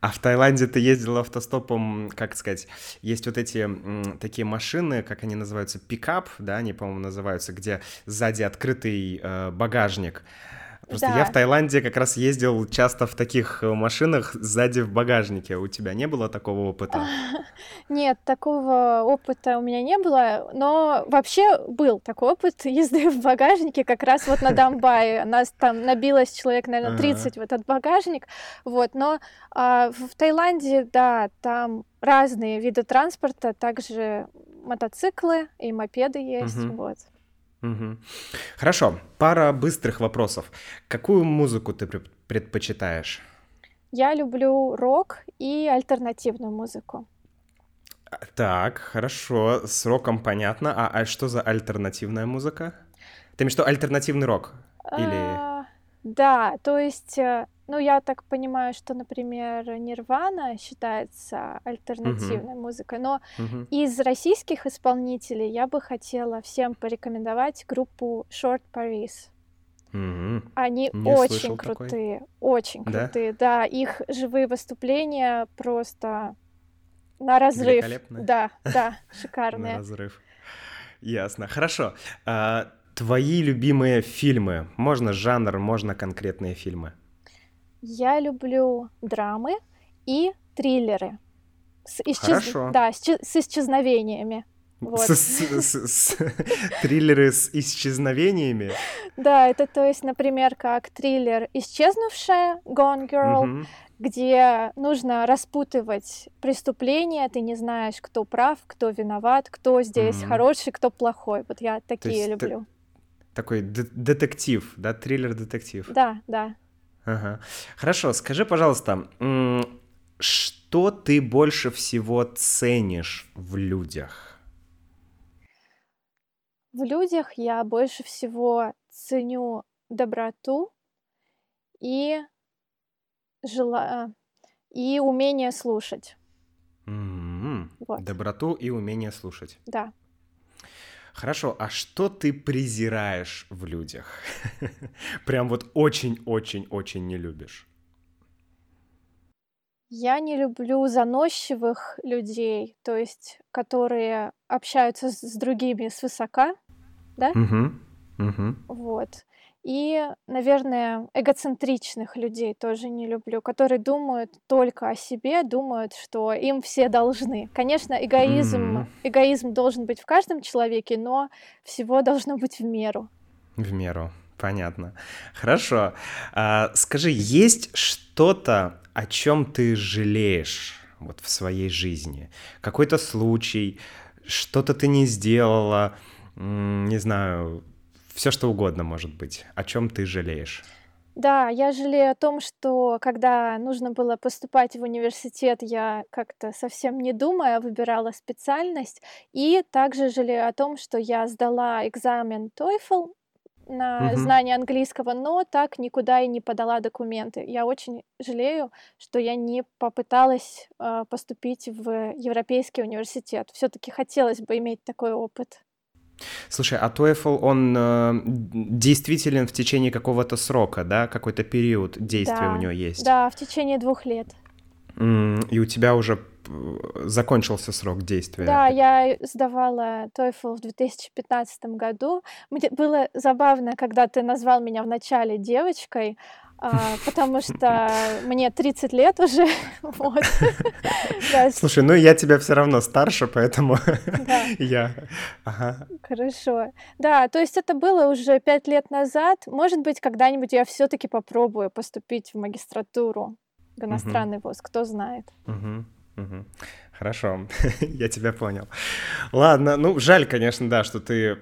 А 0.00 0.10
в 0.10 0.18
Таиланде 0.18 0.66
ты 0.66 0.78
ездила 0.78 1.20
автостопом, 1.20 2.10
как 2.14 2.36
сказать, 2.36 2.68
есть 3.02 3.26
вот 3.26 3.38
эти 3.38 3.58
м, 3.58 4.18
такие 4.18 4.44
машины, 4.44 5.02
как 5.02 5.22
они 5.22 5.34
называются, 5.34 5.78
пикап, 5.78 6.28
да, 6.38 6.56
они, 6.56 6.72
по-моему, 6.72 7.00
называются, 7.00 7.52
где 7.52 7.80
сзади 8.04 8.42
открытый 8.42 9.20
э, 9.22 9.50
багажник. 9.52 10.22
Просто 10.88 11.08
да. 11.08 11.18
я 11.18 11.24
в 11.24 11.32
Таиланде 11.32 11.80
как 11.80 11.96
раз 11.96 12.16
ездил 12.16 12.64
часто 12.66 13.06
в 13.06 13.16
таких 13.16 13.64
э, 13.64 13.72
машинах 13.72 14.34
сзади 14.34 14.80
в 14.80 14.92
багажнике. 14.92 15.56
У 15.56 15.66
тебя 15.66 15.94
не 15.94 16.06
было 16.06 16.28
такого 16.28 16.68
опыта? 16.68 17.04
Нет, 17.88 18.18
такого 18.24 19.02
опыта 19.04 19.58
у 19.58 19.62
меня 19.62 19.82
не 19.82 19.98
было, 19.98 20.48
но 20.54 21.04
вообще 21.08 21.58
был 21.66 21.98
такой 21.98 22.32
опыт 22.32 22.64
езды 22.64 23.10
в 23.10 23.20
багажнике 23.20 23.84
как 23.84 24.04
раз 24.04 24.28
вот 24.28 24.42
на 24.42 24.50
Дамбае. 24.52 25.24
Нас 25.24 25.52
там 25.58 25.82
набилось 25.84 26.32
человек, 26.32 26.68
наверное, 26.68 26.96
30 26.96 27.36
в 27.36 27.40
этот 27.40 27.66
багажник, 27.66 28.28
вот, 28.64 28.94
но 28.94 29.18
а, 29.50 29.90
в 29.90 30.14
Таиланде, 30.16 30.84
да, 30.92 31.30
там 31.40 31.84
разные 32.00 32.60
виды 32.60 32.84
транспорта, 32.84 33.54
также 33.54 34.28
мотоциклы 34.62 35.48
и 35.58 35.72
мопеды 35.72 36.20
есть, 36.20 36.58
вот. 36.58 36.98
Угу. 37.62 37.96
Хорошо, 38.56 39.00
пара 39.18 39.52
быстрых 39.52 40.00
вопросов. 40.00 40.50
Какую 40.88 41.24
музыку 41.24 41.72
ты 41.72 41.86
предпочитаешь? 42.26 43.22
Я 43.92 44.14
люблю 44.14 44.76
рок 44.76 45.18
и 45.38 45.68
альтернативную 45.72 46.52
музыку. 46.52 47.06
А, 48.10 48.18
так, 48.34 48.78
хорошо, 48.78 49.66
с 49.66 49.86
роком 49.86 50.18
понятно. 50.22 50.72
А, 50.76 50.88
а 50.88 51.04
что 51.04 51.28
за 51.28 51.40
альтернативная 51.40 52.26
музыка? 52.26 52.74
Ты 53.36 53.44
имеешь 53.44 53.52
что, 53.52 53.64
альтернативный 53.64 54.26
рок? 54.26 54.52
Или... 54.98 55.35
Да, 56.06 56.56
то 56.62 56.78
есть 56.78 57.18
э, 57.18 57.46
ну, 57.66 57.78
я 57.78 58.00
так 58.00 58.22
понимаю, 58.24 58.72
что, 58.74 58.94
например, 58.94 59.66
Нирвана 59.76 60.56
считается 60.56 61.58
альтернативной 61.64 62.54
uh-huh. 62.54 62.60
музыкой, 62.60 63.00
но 63.00 63.20
uh-huh. 63.38 63.66
из 63.70 63.98
российских 63.98 64.66
исполнителей 64.66 65.50
я 65.50 65.66
бы 65.66 65.80
хотела 65.80 66.40
всем 66.42 66.74
порекомендовать 66.74 67.64
группу 67.66 68.24
Short 68.30 68.62
Paris. 68.72 69.30
Mm-hmm. 69.92 70.50
Они 70.54 70.90
Не 70.92 71.12
очень 71.12 71.56
крутые, 71.56 72.20
такой. 72.20 72.28
очень 72.38 72.84
да? 72.84 73.00
крутые, 73.00 73.32
да. 73.32 73.64
Их 73.64 74.00
живые 74.06 74.46
выступления 74.46 75.48
просто 75.56 76.36
на 77.18 77.40
разрыв. 77.40 77.84
Да, 78.10 78.50
да, 78.62 78.98
шикарные. 79.20 79.72
На 79.72 79.78
разрыв. 79.78 80.20
Ясно. 81.00 81.48
Хорошо. 81.48 81.94
А, 82.24 82.72
твои 82.96 83.42
любимые 83.42 84.00
фильмы? 84.00 84.68
Можно 84.76 85.12
жанр, 85.12 85.58
можно 85.58 85.94
конкретные 85.94 86.54
фильмы. 86.54 86.94
Я 87.82 88.18
люблю 88.18 88.88
драмы 89.02 89.58
и 90.06 90.32
триллеры. 90.56 91.18
С 91.84 92.00
исчез... 92.00 92.26
Хорошо. 92.26 92.70
Да, 92.72 92.90
с, 92.90 93.00
с 93.00 93.36
исчезновениями. 93.36 94.44
Вот. 94.80 95.00
С, 95.00 95.14
с, 95.14 95.74
с, 95.74 96.16
триллеры 96.82 97.32
с 97.32 97.50
исчезновениями? 97.52 98.72
Да, 99.16 99.48
это 99.48 99.66
то 99.66 99.86
есть, 99.86 100.02
например, 100.02 100.54
как 100.54 100.90
триллер 100.90 101.48
«Исчезнувшая» 101.54 102.60
Gone 102.64 103.08
Girl, 103.08 103.60
угу. 103.60 103.66
где 103.98 104.72
нужно 104.76 105.26
распутывать 105.26 106.28
преступления, 106.40 107.28
ты 107.28 107.40
не 107.40 107.56
знаешь, 107.56 107.96
кто 108.00 108.24
прав, 108.24 108.58
кто 108.66 108.90
виноват, 108.90 109.48
кто 109.50 109.82
здесь 109.82 110.18
угу. 110.18 110.28
хороший, 110.28 110.72
кто 110.72 110.90
плохой. 110.90 111.44
Вот 111.48 111.60
я 111.60 111.80
такие 111.86 112.26
люблю. 112.26 112.66
Такой 113.36 113.60
детектив, 113.60 114.72
да, 114.78 114.94
триллер-детектив. 114.94 115.86
Да, 115.90 116.22
да. 116.26 116.56
Ага. 117.04 117.40
Хорошо, 117.76 118.14
скажи, 118.14 118.46
пожалуйста, 118.46 119.10
что 120.18 120.90
ты 120.90 121.20
больше 121.20 121.70
всего 121.70 122.24
ценишь 122.24 123.30
в 123.34 123.56
людях? 123.56 124.40
В 126.72 126.82
людях 126.82 127.34
я 127.36 127.62
больше 127.62 128.04
всего 128.04 128.72
ценю 128.88 129.64
доброту 129.90 130.72
и 131.78 132.18
жела... 133.44 134.14
и 134.70 134.98
умение 134.98 135.52
слушать. 135.52 136.16
Mm-hmm. 136.86 137.68
Вот. 137.86 138.02
Доброту 138.02 138.54
и 138.54 138.70
умение 138.70 139.12
слушать. 139.12 139.58
Да. 139.66 139.92
Хорошо, 141.16 141.56
а 141.58 141.70
что 141.70 142.10
ты 142.10 142.30
презираешь 142.34 143.46
в 143.48 143.64
людях? 143.64 144.20
Прям 145.26 145.48
вот 145.48 145.70
очень-очень-очень 145.72 147.06
не 147.06 147.16
любишь. 147.16 147.66
Я 149.88 150.20
не 150.20 150.36
люблю 150.36 150.86
заносчивых 150.88 151.98
людей, 152.02 152.76
то 152.82 152.94
есть 152.94 153.40
которые 153.50 154.32
общаются 154.46 155.08
с 155.08 155.38
другими 155.38 155.88
свысока, 155.88 156.54
да? 157.16 157.30
Угу. 157.30 158.28
Угу. 158.28 158.56
Вот. 158.68 159.24
И, 159.66 160.00
наверное, 160.28 161.08
эгоцентричных 161.12 162.16
людей 162.16 162.54
тоже 162.54 162.88
не 162.88 163.08
люблю, 163.08 163.42
которые 163.42 163.80
думают 163.80 164.30
только 164.46 164.90
о 164.90 164.94
себе, 164.94 165.42
думают, 165.42 165.92
что 165.92 166.32
им 166.32 166.62
все 166.62 166.88
должны. 166.88 167.50
Конечно, 167.52 167.94
эгоизм, 167.94 168.78
mm. 168.78 168.86
эгоизм 169.02 169.52
должен 169.52 169.84
быть 169.84 169.98
в 169.98 170.06
каждом 170.06 170.40
человеке, 170.40 170.96
но 170.96 171.30
всего 171.64 172.02
должно 172.02 172.36
быть 172.36 172.60
в 172.60 172.64
меру. 172.64 173.08
В 173.56 173.72
меру, 173.72 174.12
понятно. 174.38 174.94
Хорошо. 175.34 175.94
А, 176.32 176.70
скажи, 176.74 177.10
есть 177.10 177.76
что-то, 177.76 178.80
о 178.94 179.04
чем 179.06 179.44
ты 179.44 179.74
жалеешь 179.74 180.80
вот 181.00 181.18
в 181.20 181.28
своей 181.28 181.70
жизни? 181.70 182.30
Какой-то 182.60 182.98
случай, 182.98 183.80
что-то 184.24 184.74
ты 184.74 184.86
не 184.86 185.06
сделала, 185.06 185.96
не 186.36 186.98
знаю, 186.98 187.64
все 188.16 188.30
что 188.30 188.48
угодно 188.48 188.82
может 188.82 189.14
быть. 189.14 189.44
О 189.54 189.62
чем 189.62 189.90
ты 189.90 190.06
жалеешь? 190.06 190.64
Да, 191.14 191.48
я 191.48 191.72
жалею 191.72 192.10
о 192.10 192.14
том, 192.14 192.40
что 192.40 192.98
когда 193.00 193.56
нужно 193.58 193.90
было 193.90 194.16
поступать 194.16 194.74
в 194.74 194.82
университет, 194.82 195.58
я 195.62 196.04
как-то 196.10 196.52
совсем 196.52 196.98
не 196.98 197.12
думая 197.12 197.60
выбирала 197.60 198.10
специальность. 198.10 199.02
И 199.32 199.62
также 199.70 200.10
жалею 200.10 200.48
о 200.48 200.52
том, 200.52 200.76
что 200.76 200.98
я 200.98 201.26
сдала 201.26 201.86
экзамен 201.86 202.50
TOEFL 202.58 203.12
на 203.68 204.12
угу. 204.12 204.16
знание 204.16 204.54
английского, 204.54 205.12
но 205.12 205.44
так 205.44 205.78
никуда 205.78 206.20
и 206.20 206.26
не 206.26 206.40
подала 206.40 206.80
документы. 206.80 207.44
Я 207.46 207.66
очень 207.66 208.02
жалею, 208.18 208.70
что 208.96 209.18
я 209.18 209.34
не 209.36 209.64
попыталась 209.78 210.68
э, 210.78 211.04
поступить 211.08 211.68
в 211.68 212.12
Европейский 212.16 212.82
университет. 212.82 213.50
Все-таки 213.52 213.90
хотелось 213.90 214.40
бы 214.40 214.56
иметь 214.58 214.82
такой 214.84 215.12
опыт. 215.12 215.65
Слушай, 216.48 216.78
а 216.78 216.88
TOEFL, 216.88 217.38
он 217.40 217.74
э, 217.76 218.20
действителен 218.24 219.46
в 219.46 219.52
течение 219.52 219.90
какого-то 219.90 220.36
срока, 220.36 220.84
да? 220.84 221.06
Какой-то 221.06 221.44
период 221.44 221.96
действия 221.98 222.48
да, 222.48 222.52
у 222.52 222.56
него 222.56 222.72
есть? 222.72 223.04
Да, 223.04 223.28
в 223.30 223.36
течение 223.36 223.78
двух 223.78 224.06
лет. 224.06 224.28
И 224.98 225.58
у 225.58 225.66
тебя 225.66 225.94
уже 225.94 226.24
закончился 227.04 227.72
срок 227.72 228.02
действия? 228.02 228.46
Да, 228.46 228.68
я 228.68 229.16
сдавала 229.20 230.08
TOEFL 230.16 230.56
в 230.56 230.60
2015 230.60 231.64
году. 231.76 232.22
Мне 232.50 232.70
было 232.70 233.08
забавно, 233.12 233.72
когда 233.76 234.06
ты 234.06 234.22
назвал 234.22 234.60
меня 234.60 234.82
вначале 234.82 235.38
девочкой, 235.38 236.16
потому 237.04 237.40
что 237.40 237.90
мне 238.24 238.50
30 238.50 238.92
лет 238.92 239.20
уже. 239.20 239.46
вот. 239.82 240.24
Слушай, 241.52 241.82
ну 241.82 241.94
я 241.94 242.14
тебя 242.14 242.38
все 242.38 242.54
равно 242.54 242.80
старше, 242.80 243.26
поэтому 243.26 243.76
я... 244.58 244.92
Хорошо. 246.02 246.72
Да, 246.98 247.28
то 247.28 247.38
есть 247.38 247.56
это 247.56 247.74
было 247.74 248.10
уже 248.10 248.40
пять 248.40 248.68
лет 248.68 248.90
назад. 248.90 249.38
Может 249.46 249.80
быть, 249.80 250.00
когда-нибудь 250.00 250.52
я 250.52 250.64
все-таки 250.64 251.08
попробую 251.08 251.70
поступить 251.70 252.30
в 252.32 252.38
магистратуру 252.38 253.36
в 253.76 253.84
иностранный 253.84 254.38
вуз, 254.38 254.60
кто 254.62 254.84
знает. 254.84 255.26
Хорошо, 256.98 257.46
я 257.80 258.08
тебя 258.08 258.32
понял. 258.32 258.68
Ладно, 259.32 259.76
ну 259.76 259.98
жаль, 259.98 260.26
конечно, 260.26 260.68
да, 260.70 260.84
что 260.84 261.00
ты 261.00 261.38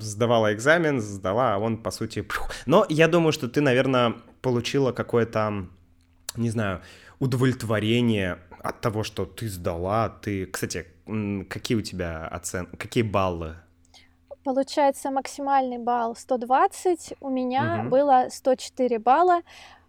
сдавала 0.00 0.52
экзамен, 0.52 1.00
сдала, 1.00 1.54
а 1.54 1.58
он, 1.58 1.78
по 1.78 1.90
сути... 1.90 2.26
Но 2.66 2.84
я 2.88 3.08
думаю, 3.08 3.32
что 3.32 3.48
ты, 3.48 3.60
наверное, 3.60 4.14
получила 4.42 4.92
какое-то, 4.92 5.66
не 6.36 6.50
знаю, 6.50 6.80
удовлетворение 7.20 8.38
от 8.62 8.80
того, 8.80 9.04
что 9.04 9.24
ты 9.24 9.48
сдала. 9.48 10.08
Ты, 10.08 10.46
кстати, 10.46 10.86
какие 11.48 11.78
у 11.78 11.82
тебя 11.82 12.26
оценки, 12.26 12.76
какие 12.76 13.04
баллы 13.04 13.56
Получается 14.46 15.10
максимальный 15.10 15.78
балл 15.78 16.14
120, 16.14 17.14
у 17.20 17.30
меня 17.30 17.80
угу. 17.80 17.88
было 17.88 18.26
104 18.30 19.00
балла, 19.00 19.40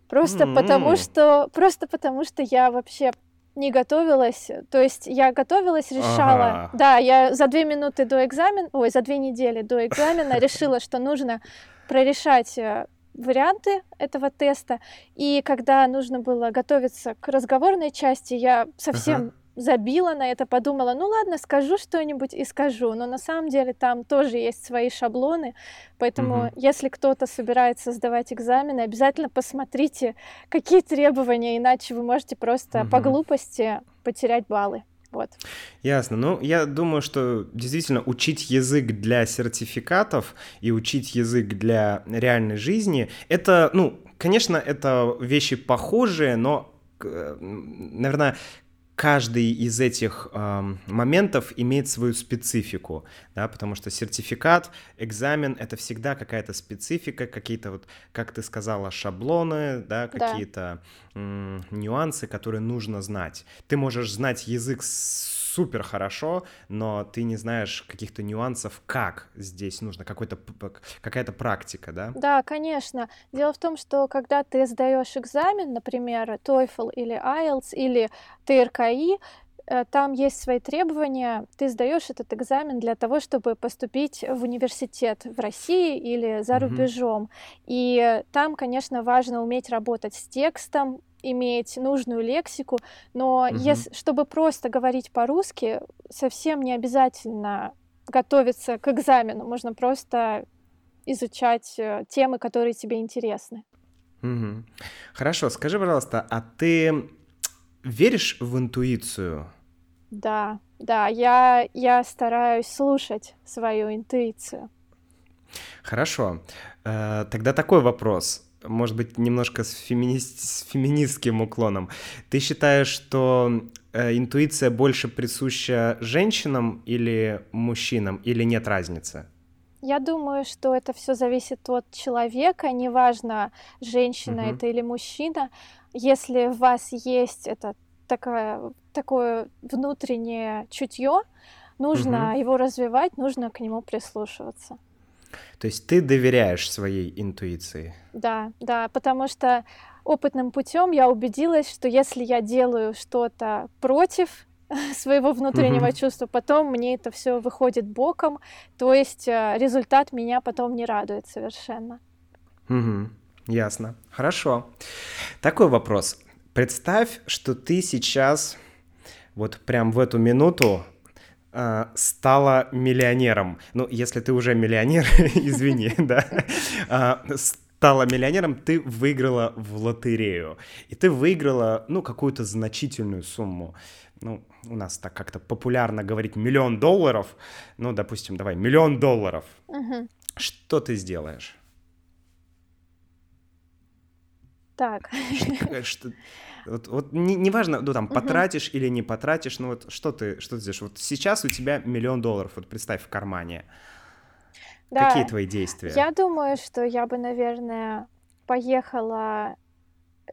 просто 0.10 0.46
mm-hmm. 0.46 0.56
потому 0.56 0.96
что 0.96 1.48
просто 1.54 1.86
потому 1.86 2.24
что 2.24 2.42
я 2.42 2.72
вообще 2.72 3.12
не 3.58 3.72
готовилась. 3.72 4.50
То 4.70 4.82
есть 4.82 5.08
я 5.08 5.32
готовилась, 5.32 5.91
решала. 5.91 6.50
Ага. 6.50 6.70
Да, 6.74 6.98
я 6.98 7.34
за 7.34 7.48
две 7.48 7.65
минуты 7.65 8.06
до 8.06 8.24
экзамена, 8.26 8.70
ой, 8.72 8.89
за 8.89 9.02
две 9.02 9.17
недели 9.17 9.62
до 9.62 9.86
экзамена 9.86 10.34
решила, 10.39 10.80
что 10.80 11.00
нужно 11.00 11.41
прорешать 11.89 12.58
э, 12.58 12.86
варианты 13.13 13.82
этого 13.98 14.30
теста. 14.30 14.80
И 15.15 15.41
когда 15.43 15.88
нужно 15.88 16.20
было 16.20 16.52
готовиться 16.52 17.15
к 17.15 17.28
разговорной 17.28 17.91
части, 17.91 18.36
я 18.36 18.67
совсем 18.78 19.15
ага 19.15 19.34
забила 19.58 20.13
на 20.13 20.32
это, 20.32 20.46
подумала, 20.46 20.93
ну 20.93 21.08
ладно, 21.08 21.38
скажу 21.38 21.78
что-нибудь 21.78 22.34
и 22.34 22.46
скажу, 22.46 22.93
но 22.93 23.08
на 23.08 23.17
самом 23.17 23.50
деле 23.50 23.74
там 23.74 24.04
тоже 24.04 24.38
есть 24.38 24.63
свои 24.63 24.89
шаблоны, 24.89 25.56
поэтому 25.98 26.46
угу. 26.46 26.52
если 26.56 26.89
кто-то 26.89 27.26
собирается 27.26 27.91
сдавать 27.91 28.32
экзамены, 28.32 28.82
обязательно 28.82 29.30
посмотрите, 29.30 30.15
какие 30.50 30.82
требования, 30.82 31.58
иначе 31.58 31.96
вы 31.96 32.04
можете 32.04 32.36
просто 32.36 32.82
угу. 32.82 32.89
по 32.89 33.00
глупости 33.02 33.82
потерять 34.04 34.46
баллы. 34.48 34.84
Вот. 35.12 35.32
Ясно. 35.84 36.17
Ну, 36.17 36.39
я 36.41 36.65
думаю, 36.65 37.02
что 37.02 37.48
действительно 37.54 38.04
учить 38.06 38.52
язык 38.52 38.88
для 38.88 39.26
сертификатов 39.26 40.36
и 40.62 40.72
учить 40.72 41.15
язык 41.15 41.48
для 41.48 42.04
реальной 42.06 42.58
жизни, 42.58 43.10
это, 43.30 43.72
ну, 43.74 44.00
конечно, 44.17 44.58
это 44.58 45.15
вещи 45.20 45.56
похожие, 45.56 46.36
но 46.36 46.74
наверное, 47.00 48.36
каждый 48.98 49.52
из 49.52 49.80
этих 49.80 50.28
э, 50.34 50.76
моментов 50.88 51.54
имеет 51.56 51.88
свою 51.88 52.16
специфику, 52.16 53.06
да, 53.36 53.48
потому 53.48 53.76
что 53.76 53.92
сертификат, 53.92 54.72
экзамен— 54.98 55.56
это 55.60 55.76
всегда 55.76 56.16
какая-то 56.16 56.52
специфика, 56.54 57.28
какие-то 57.28 57.72
вот, 57.72 57.88
как 58.12 58.32
ты 58.32 58.42
сказала, 58.42 58.90
шаблоны, 58.90 59.84
да, 59.88 60.08
какие-то 60.08 60.82
э, 61.14 61.60
нюансы, 61.70 62.26
которые 62.26 62.62
нужно 62.62 63.04
знать. 63.04 63.46
Ты 63.68 63.78
можешь 63.78 64.12
знать 64.12 64.48
язык 64.48 64.82
с 64.82 65.37
супер 65.58 65.82
хорошо, 65.82 66.43
но 66.70 67.04
ты 67.04 67.24
не 67.24 67.36
знаешь 67.36 67.82
каких-то 67.88 68.22
нюансов, 68.22 68.84
как 68.86 69.28
здесь 69.36 69.82
нужно, 69.82 70.06
какой-то, 70.06 70.38
какая-то 71.02 71.32
практика, 71.32 71.91
да? 71.91 72.12
Да, 72.15 72.43
конечно. 72.43 73.10
Дело 73.32 73.54
в 73.54 73.58
том, 73.58 73.76
что 73.76 74.08
когда 74.08 74.43
ты 74.43 74.67
сдаешь 74.67 75.17
экзамен, 75.17 75.74
например, 75.74 76.38
TOEFL 76.46 76.91
или 76.93 77.15
IELTS 77.15 77.74
или 77.74 78.12
ТРКИ, 78.46 79.17
э, 79.65 79.86
там 79.89 80.13
есть 80.13 80.39
свои 80.39 80.60
требования. 80.60 81.46
Ты 81.58 81.70
сдаешь 81.70 82.12
этот 82.12 82.32
экзамен 82.34 82.80
для 82.80 82.93
того, 82.93 83.20
чтобы 83.20 83.56
поступить 83.56 84.24
в 84.30 84.43
университет 84.43 85.26
в 85.26 85.39
России 85.39 85.98
или 85.98 86.43
за 86.43 86.60
рубежом. 86.60 87.24
Mm-hmm. 87.24 87.63
И 87.65 88.24
там, 88.32 88.56
конечно, 88.56 89.02
важно 89.02 89.41
уметь 89.41 89.70
работать 89.72 90.13
с 90.13 90.28
текстом, 90.28 91.02
иметь 91.22 91.78
нужную 91.78 92.22
лексику, 92.22 92.78
но 93.14 93.48
угу. 93.48 93.56
если, 93.56 93.94
чтобы 93.94 94.26
просто 94.26 94.70
говорить 94.70 95.12
по-русски, 95.12 95.82
совсем 96.10 96.62
не 96.62 96.74
обязательно 96.74 97.74
готовиться 98.08 98.78
к 98.78 98.88
экзамену, 98.88 99.46
можно 99.46 99.74
просто 99.74 100.46
изучать 101.06 101.76
э, 101.78 102.04
темы, 102.10 102.38
которые 102.38 102.74
тебе 102.74 103.00
интересны. 103.00 103.64
Угу. 104.22 104.64
Хорошо, 105.14 105.50
скажи, 105.50 105.80
пожалуйста, 105.80 106.26
а 106.30 106.42
ты 106.42 107.10
веришь 107.84 108.38
в 108.40 108.58
интуицию? 108.58 109.48
Да, 110.12 110.60
да, 110.80 111.08
я, 111.08 111.68
я 111.74 112.04
стараюсь 112.04 112.68
слушать 112.68 113.36
свою 113.46 113.94
интуицию. 113.94 114.70
Хорошо. 115.84 116.42
Э, 116.84 117.26
тогда 117.30 117.54
такой 117.54 117.82
вопрос 117.82 118.47
может 118.68 118.96
быть, 118.96 119.18
немножко 119.18 119.64
с, 119.64 119.74
феминист, 119.74 120.40
с 120.40 120.62
феминистским 120.64 121.42
уклоном. 121.42 121.90
Ты 122.30 122.40
считаешь, 122.40 122.88
что 122.88 123.64
э, 123.94 124.18
интуиция 124.18 124.70
больше 124.70 125.08
присуща 125.08 125.98
женщинам 126.02 126.82
или 126.86 127.42
мужчинам, 127.52 128.18
или 128.24 128.44
нет 128.44 128.68
разницы? 128.68 129.26
Я 129.82 130.00
думаю, 130.00 130.44
что 130.44 130.76
это 130.76 130.92
все 130.94 131.14
зависит 131.14 131.70
от 131.70 131.90
человека, 131.92 132.72
неважно, 132.72 133.52
женщина 133.80 134.44
угу. 134.44 134.56
это 134.56 134.68
или 134.68 134.82
мужчина. 134.82 135.50
Если 135.94 136.48
в 136.48 136.58
вас 136.58 136.90
есть 136.92 137.48
это 137.48 137.74
такое, 138.08 138.72
такое 138.92 139.50
внутреннее 139.62 140.68
чутье, 140.70 141.22
нужно 141.78 142.32
угу. 142.32 142.40
его 142.40 142.58
развивать, 142.58 143.18
нужно 143.18 143.50
к 143.52 143.60
нему 143.60 143.82
прислушиваться. 143.82 144.78
То 145.60 145.67
есть 145.67 145.88
ты 145.88 146.02
доверяешь 146.02 146.71
своей 146.71 147.13
интуиции? 147.21 147.93
Да, 148.13 148.52
да, 148.60 148.88
потому 148.89 149.28
что 149.28 149.63
опытным 150.04 150.52
путем 150.52 150.91
я 150.91 151.10
убедилась, 151.10 151.69
что 151.71 151.88
если 151.88 152.23
я 152.23 152.41
делаю 152.41 152.93
что-то 152.93 153.69
против 153.82 154.30
своего 154.95 155.34
внутреннего 155.34 155.88
mm-hmm. 155.88 156.00
чувства, 156.00 156.26
потом 156.28 156.67
мне 156.67 156.95
это 156.95 157.12
все 157.12 157.39
выходит 157.39 157.86
боком, 157.86 158.39
то 158.78 158.93
есть 158.93 159.28
э, 159.28 159.56
результат 159.58 160.13
меня 160.13 160.41
потом 160.41 160.76
не 160.76 160.86
радует 160.86 161.28
совершенно. 161.28 162.00
Mm-hmm. 162.69 163.08
Ясно. 163.47 163.95
Хорошо. 164.12 164.69
Такой 165.41 165.69
вопрос. 165.69 166.19
Представь, 166.54 167.21
что 167.28 167.56
ты 167.56 167.82
сейчас 167.82 168.58
вот 169.36 169.60
прям 169.65 169.91
в 169.91 170.00
эту 170.00 170.17
минуту 170.17 170.84
стала 171.96 172.70
миллионером. 172.72 173.58
Ну, 173.74 173.88
если 173.89 174.20
ты 174.20 174.32
уже 174.34 174.56
миллионер, 174.56 175.06
извини, 175.36 175.93
да, 175.98 176.26
а, 176.89 177.24
стала 177.36 178.06
миллионером, 178.06 178.56
ты 178.56 178.80
выиграла 178.80 179.54
в 179.56 179.78
лотерею. 179.78 180.58
И 180.89 180.96
ты 180.96 181.10
выиграла, 181.10 181.86
ну, 181.88 182.02
какую-то 182.02 182.43
значительную 182.43 183.24
сумму. 183.24 183.76
Ну, 184.22 184.43
у 184.65 184.76
нас 184.76 184.98
так 184.98 185.13
как-то 185.13 185.39
популярно 185.39 186.04
говорить 186.04 186.36
миллион 186.36 186.80
долларов. 186.80 187.36
Ну, 187.78 187.93
допустим, 187.93 188.36
давай, 188.38 188.56
миллион 188.56 189.00
долларов. 189.00 189.46
Угу. 189.67 190.08
Что 190.38 190.80
ты 190.80 190.96
сделаешь? 190.96 191.56
Так. 194.76 195.10
Что, 195.34 195.84
что, 195.84 196.12
вот, 196.68 196.88
вот 196.88 197.14
неважно, 197.14 197.78
не 197.78 197.86
ну 197.86 197.94
там 197.94 198.06
угу. 198.06 198.14
потратишь 198.14 198.70
или 198.74 198.88
не 198.88 199.02
потратишь, 199.02 199.60
ну 199.60 199.68
вот 199.70 199.86
что 199.90 200.12
ты, 200.12 200.40
что 200.40 200.56
ты 200.56 200.62
сделаешь? 200.62 200.82
Вот 200.82 200.98
сейчас 200.98 201.46
у 201.46 201.50
тебя 201.50 201.80
миллион 201.80 202.22
долларов, 202.22 202.54
вот 202.56 202.68
представь 202.68 203.02
в 203.02 203.08
кармане. 203.08 203.66
Да. 204.90 205.10
Какие 205.10 205.26
твои 205.26 205.46
действия? 205.46 205.92
Я 205.96 206.12
думаю, 206.12 206.58
что 206.58 206.84
я 206.84 207.08
бы, 207.08 207.18
наверное, 207.18 208.08
поехала 208.46 209.56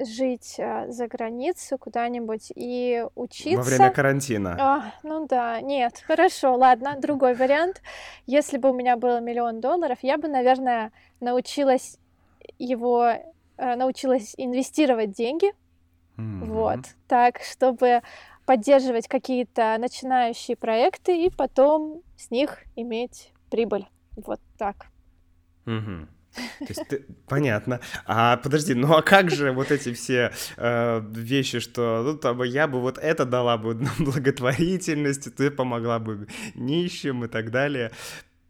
жить 0.01 0.57
э, 0.59 0.91
за 0.91 1.07
границу 1.07 1.79
куда-нибудь 1.79 2.53
и 2.55 3.05
учиться. 3.15 3.59
Во 3.59 3.63
время 3.63 3.91
карантина. 3.91 4.57
А, 4.59 4.93
ну 5.03 5.27
да, 5.27 5.61
нет, 5.61 6.03
хорошо, 6.05 6.57
ладно, 6.57 6.97
другой 6.99 7.35
вариант. 7.35 7.81
Если 8.27 8.59
бы 8.59 8.71
у 8.71 8.75
меня 8.75 8.97
было 8.97 9.21
миллион 9.21 9.61
долларов, 9.61 9.99
я 10.03 10.19
бы, 10.19 10.29
наверное, 10.29 10.93
научилась 11.21 11.99
его, 12.59 13.07
э, 13.07 13.77
научилась 13.77 14.35
инвестировать 14.37 15.13
деньги 15.13 15.53
Mm-hmm. 16.17 16.45
Вот, 16.45 16.81
так, 17.09 17.41
чтобы 17.41 18.03
поддерживать 18.47 19.09
какие-то 19.09 19.77
начинающие 19.79 20.57
проекты 20.57 21.27
и 21.27 21.31
потом 21.31 22.03
с 22.17 22.31
них 22.31 22.59
иметь 22.77 23.33
прибыль. 23.51 23.87
Вот 24.17 24.41
так. 24.59 24.87
Mm-hmm. 25.67 26.09
То 26.35 26.67
есть 26.69 26.89
ты... 26.89 27.05
понятно. 27.29 27.81
А 28.07 28.37
подожди, 28.37 28.75
ну 28.75 28.93
а 28.95 29.03
как 29.03 29.31
же 29.31 29.53
вот 29.53 29.71
эти 29.71 29.93
все 29.93 30.33
э, 30.57 31.03
вещи, 31.11 31.61
что 31.61 32.03
ну 32.05 32.17
там 32.17 32.43
я 32.43 32.67
бы 32.67 32.81
вот 32.81 32.99
это 32.99 33.25
дала 33.25 33.57
бы 33.57 33.75
благотворительности, 33.99 35.31
ты 35.31 35.51
помогла 35.51 35.99
бы 35.99 36.27
нищим 36.55 37.25
и 37.25 37.29
так 37.29 37.51
далее. 37.51 37.93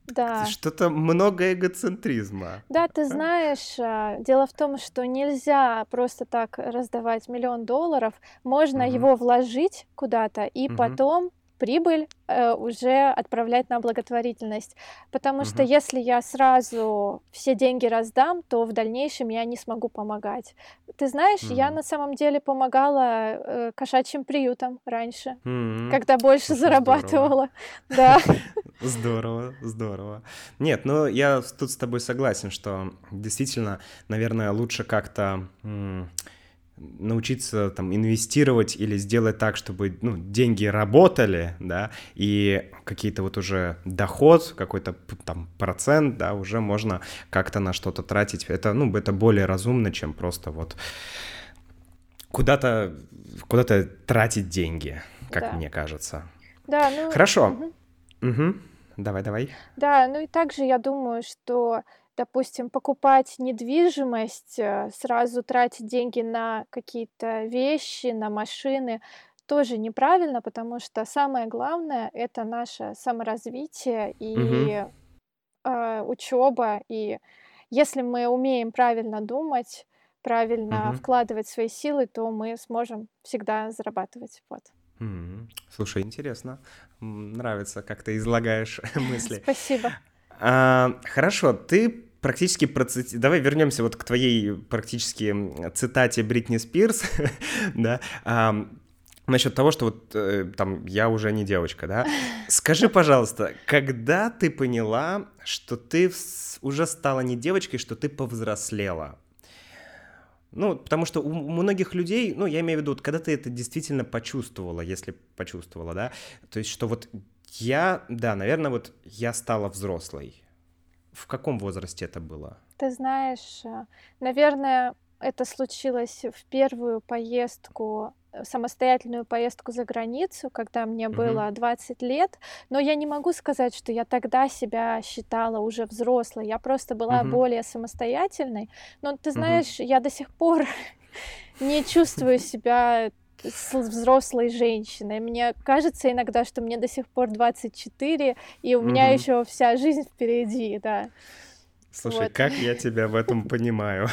Да. 0.07 0.45
Что-то 0.47 0.91
много 0.91 1.53
эгоцентризма. 1.53 2.63
Да, 2.69 2.89
ты 2.89 3.07
знаешь, 3.07 3.79
а, 3.79 4.19
дело 4.21 4.47
в 4.47 4.53
том, 4.53 4.79
что 4.79 5.07
нельзя 5.07 5.87
просто 5.91 6.25
так 6.25 6.59
раздавать 6.59 7.29
миллион 7.29 7.65
долларов. 7.65 8.15
Можно 8.43 8.85
угу. 8.87 8.95
его 8.95 9.17
вложить 9.17 9.87
куда-то 9.95 10.45
и 10.45 10.69
угу. 10.69 10.77
потом 10.77 11.31
прибыль 11.65 12.09
э, 12.29 12.53
уже 12.53 13.11
отправлять 13.17 13.71
на 13.71 13.81
благотворительность. 13.81 14.77
Потому 15.11 15.39
угу. 15.39 15.47
что 15.47 15.63
если 15.63 15.99
я 15.99 16.21
сразу 16.21 17.23
все 17.31 17.55
деньги 17.55 17.87
раздам, 17.87 18.43
то 18.43 18.65
в 18.67 18.73
дальнейшем 18.75 19.31
я 19.31 19.47
не 19.47 19.57
смогу 19.57 19.89
помогать. 19.89 20.55
Ты 20.97 21.09
знаешь, 21.09 21.43
угу. 21.45 21.55
я 21.55 21.71
на 21.71 21.83
самом 21.83 22.17
деле 22.17 22.39
помогала 22.39 23.01
э, 23.01 23.73
кошачьим 23.75 24.25
приютам 24.25 24.79
раньше, 24.85 25.39
угу. 25.43 25.91
когда 25.91 26.19
больше 26.19 26.55
зарабатывала. 26.63 27.49
Да. 27.89 28.19
Здорово, 28.81 29.55
здорово. 29.63 30.23
Нет, 30.59 30.85
ну 30.85 31.07
я 31.07 31.43
тут 31.59 31.71
с 31.71 31.77
тобой 31.77 32.01
согласен, 32.01 32.51
что 32.51 32.93
действительно, 33.11 33.79
наверное, 34.09 34.51
лучше 34.53 34.85
как-то 34.85 35.47
научиться 36.77 37.71
там 37.71 37.95
инвестировать 37.95 38.77
или 38.77 38.97
сделать 38.97 39.39
так, 39.39 39.57
чтобы 39.57 39.97
ну, 40.03 40.17
деньги 40.17 40.65
работали, 40.67 41.55
да, 41.61 41.91
и 42.15 42.71
какие-то 42.85 43.23
вот 43.23 43.39
уже 43.39 43.79
доход, 43.85 44.55
какой-то 44.57 44.95
там 45.25 45.49
процент, 45.59 46.19
да, 46.19 46.35
уже 46.35 46.61
можно 46.61 47.01
как-то 47.31 47.61
на 47.61 47.73
что-то 47.73 48.03
тратить. 48.03 48.45
Это, 48.45 48.73
ну, 48.73 48.95
это 48.97 49.13
более 49.13 49.47
разумно, 49.47 49.93
чем 49.93 50.13
просто 50.13 50.51
вот 50.51 50.77
куда-то 52.31 52.95
куда-то 53.47 53.85
тратить 54.07 54.49
деньги, 54.49 55.01
как 55.31 55.43
да. 55.45 55.53
мне 55.53 55.71
кажется. 55.71 56.29
Да, 56.67 56.91
ну... 56.91 57.11
Хорошо. 57.11 57.49
Угу. 57.49 58.31
Угу. 58.31 58.55
Давай, 58.97 59.23
давай. 59.23 59.51
Да, 59.77 60.07
ну 60.09 60.21
и 60.23 60.27
также 60.27 60.65
я 60.65 60.79
думаю, 60.79 61.23
что 61.23 61.83
допустим, 62.17 62.71
покупать 62.71 63.35
недвижимость, 63.39 64.59
э, 64.59 64.91
сразу 64.95 65.43
тратить 65.43 65.87
деньги 65.87 66.21
на 66.21 66.65
какие-то 66.71 67.45
вещи, 67.45 68.09
на 68.09 68.31
машины, 68.31 69.01
тоже 69.47 69.77
неправильно, 69.79 70.41
потому 70.41 70.81
что 70.81 71.05
самое 71.05 71.47
главное 71.47 72.11
это 72.13 72.45
наше 72.45 72.95
саморазвитие 72.95 74.13
и 74.19 74.37
угу. 74.37 74.91
э, 75.65 76.03
учеба. 76.03 76.81
И 76.89 77.19
если 77.71 78.03
мы 78.03 78.27
умеем 78.27 78.73
правильно 78.73 79.21
думать, 79.21 79.87
правильно 80.23 80.91
угу. 80.91 80.99
вкладывать 80.99 81.49
свои 81.49 81.69
силы, 81.69 82.07
то 82.07 82.31
мы 82.31 82.57
сможем 82.57 83.09
всегда 83.23 83.71
зарабатывать. 83.71 84.43
Вот. 84.49 84.63
Слушай, 85.69 86.03
интересно. 86.03 86.61
Нравится, 87.01 87.83
как 87.83 88.03
ты 88.03 88.17
излагаешь 88.17 88.81
мысли. 88.95 89.41
Спасибо. 89.43 89.93
А, 90.41 91.01
хорошо, 91.05 91.53
ты 91.53 92.05
практически 92.21 92.65
процити... 92.67 93.17
Давай 93.17 93.41
вернемся 93.41 93.83
вот 93.83 93.97
к 93.97 94.05
твоей 94.05 94.55
практически 94.55 95.35
цитате 95.75 96.23
Бритни 96.23 96.57
Спирс, 96.57 97.03
да, 97.75 98.01
а, 98.25 98.67
насчет 99.27 99.55
того, 99.55 99.71
что 99.71 99.87
вот 99.87 100.15
э, 100.15 100.51
там 100.57 100.87
я 100.87 101.09
уже 101.09 101.33
не 101.33 101.45
девочка, 101.45 101.87
да. 101.87 102.07
Скажи, 102.49 102.89
пожалуйста, 102.89 103.55
когда 103.67 104.31
ты 104.31 104.51
поняла, 104.51 105.27
что 105.45 105.77
ты 105.77 106.11
уже 106.63 106.87
стала 106.87 107.21
не 107.21 107.37
девочкой, 107.37 107.79
что 107.79 107.97
ты 107.97 108.09
повзрослела? 108.09 109.19
Ну, 110.53 110.77
потому 110.77 111.05
что 111.05 111.21
у 111.21 111.33
многих 111.33 111.95
людей, 111.95 112.33
ну, 112.37 112.47
я 112.47 112.61
имею 112.61 112.79
в 112.79 112.83
виду, 112.83 112.93
вот, 112.93 113.03
когда 113.03 113.19
ты 113.19 113.33
это 113.33 113.51
действительно 113.51 114.05
почувствовала, 114.05 114.81
если 114.81 115.15
почувствовала, 115.37 115.95
да, 115.95 116.13
то 116.49 116.59
есть, 116.59 116.71
что 116.71 116.87
вот 116.87 117.09
я, 117.61 118.03
да, 118.09 118.35
наверное, 118.35 118.71
вот 118.71 118.93
я 119.05 119.33
стала 119.33 119.69
взрослой. 119.69 120.43
В 121.13 121.27
каком 121.27 121.59
возрасте 121.59 122.05
это 122.05 122.21
было? 122.21 122.59
Ты 122.77 122.91
знаешь, 122.91 123.65
э, 123.65 123.87
наверное, 124.21 124.95
это 125.21 125.45
случилось 125.45 126.25
в 126.25 126.45
первую 126.47 127.01
поездку 127.01 128.15
э, 128.33 128.45
самостоятельную 128.45 129.25
поездку 129.25 129.73
за 129.73 129.85
границу, 129.85 130.51
когда 130.51 130.85
мне 130.87 131.09
угу. 131.09 131.17
было 131.17 131.51
20 131.51 132.03
лет, 132.03 132.39
но 132.71 132.81
я 132.81 132.95
не 132.97 133.07
могу 133.07 133.33
сказать, 133.33 133.75
что 133.75 133.93
я 133.93 134.05
тогда 134.05 134.49
себя 134.49 135.01
считала 135.03 135.61
уже 135.61 135.85
взрослой, 135.85 136.47
я 136.47 136.59
просто 136.59 136.95
была 136.95 137.21
угу. 137.21 137.31
более 137.31 137.63
самостоятельной, 137.63 138.69
но 139.03 139.17
ты 139.17 139.31
знаешь, 139.31 139.79
угу. 139.79 139.89
я 139.89 140.01
до 140.01 140.11
сих 140.11 140.29
пор 140.35 140.67
не 141.61 141.85
чувствую 141.85 142.39
себя 142.39 143.11
взрослой 143.73 144.49
женщиной. 144.49 145.21
Мне 145.21 145.55
кажется 145.65 146.11
иногда, 146.11 146.45
что 146.45 146.61
мне 146.63 146.77
до 146.77 146.89
сих 146.89 147.07
пор 147.07 147.29
24, 147.31 148.37
и 148.63 148.75
у 148.75 148.83
меня 148.83 149.09
еще 149.09 149.45
вся 149.45 149.77
жизнь 149.77 150.03
впереди, 150.03 150.79
да. 150.83 151.09
Слушай, 151.95 152.25
Вот. 152.25 152.33
как 152.33 152.53
я 152.55 152.75
тебя 152.75 153.07
в 153.07 153.15
этом 153.15 153.45
понимаю. 153.49 154.09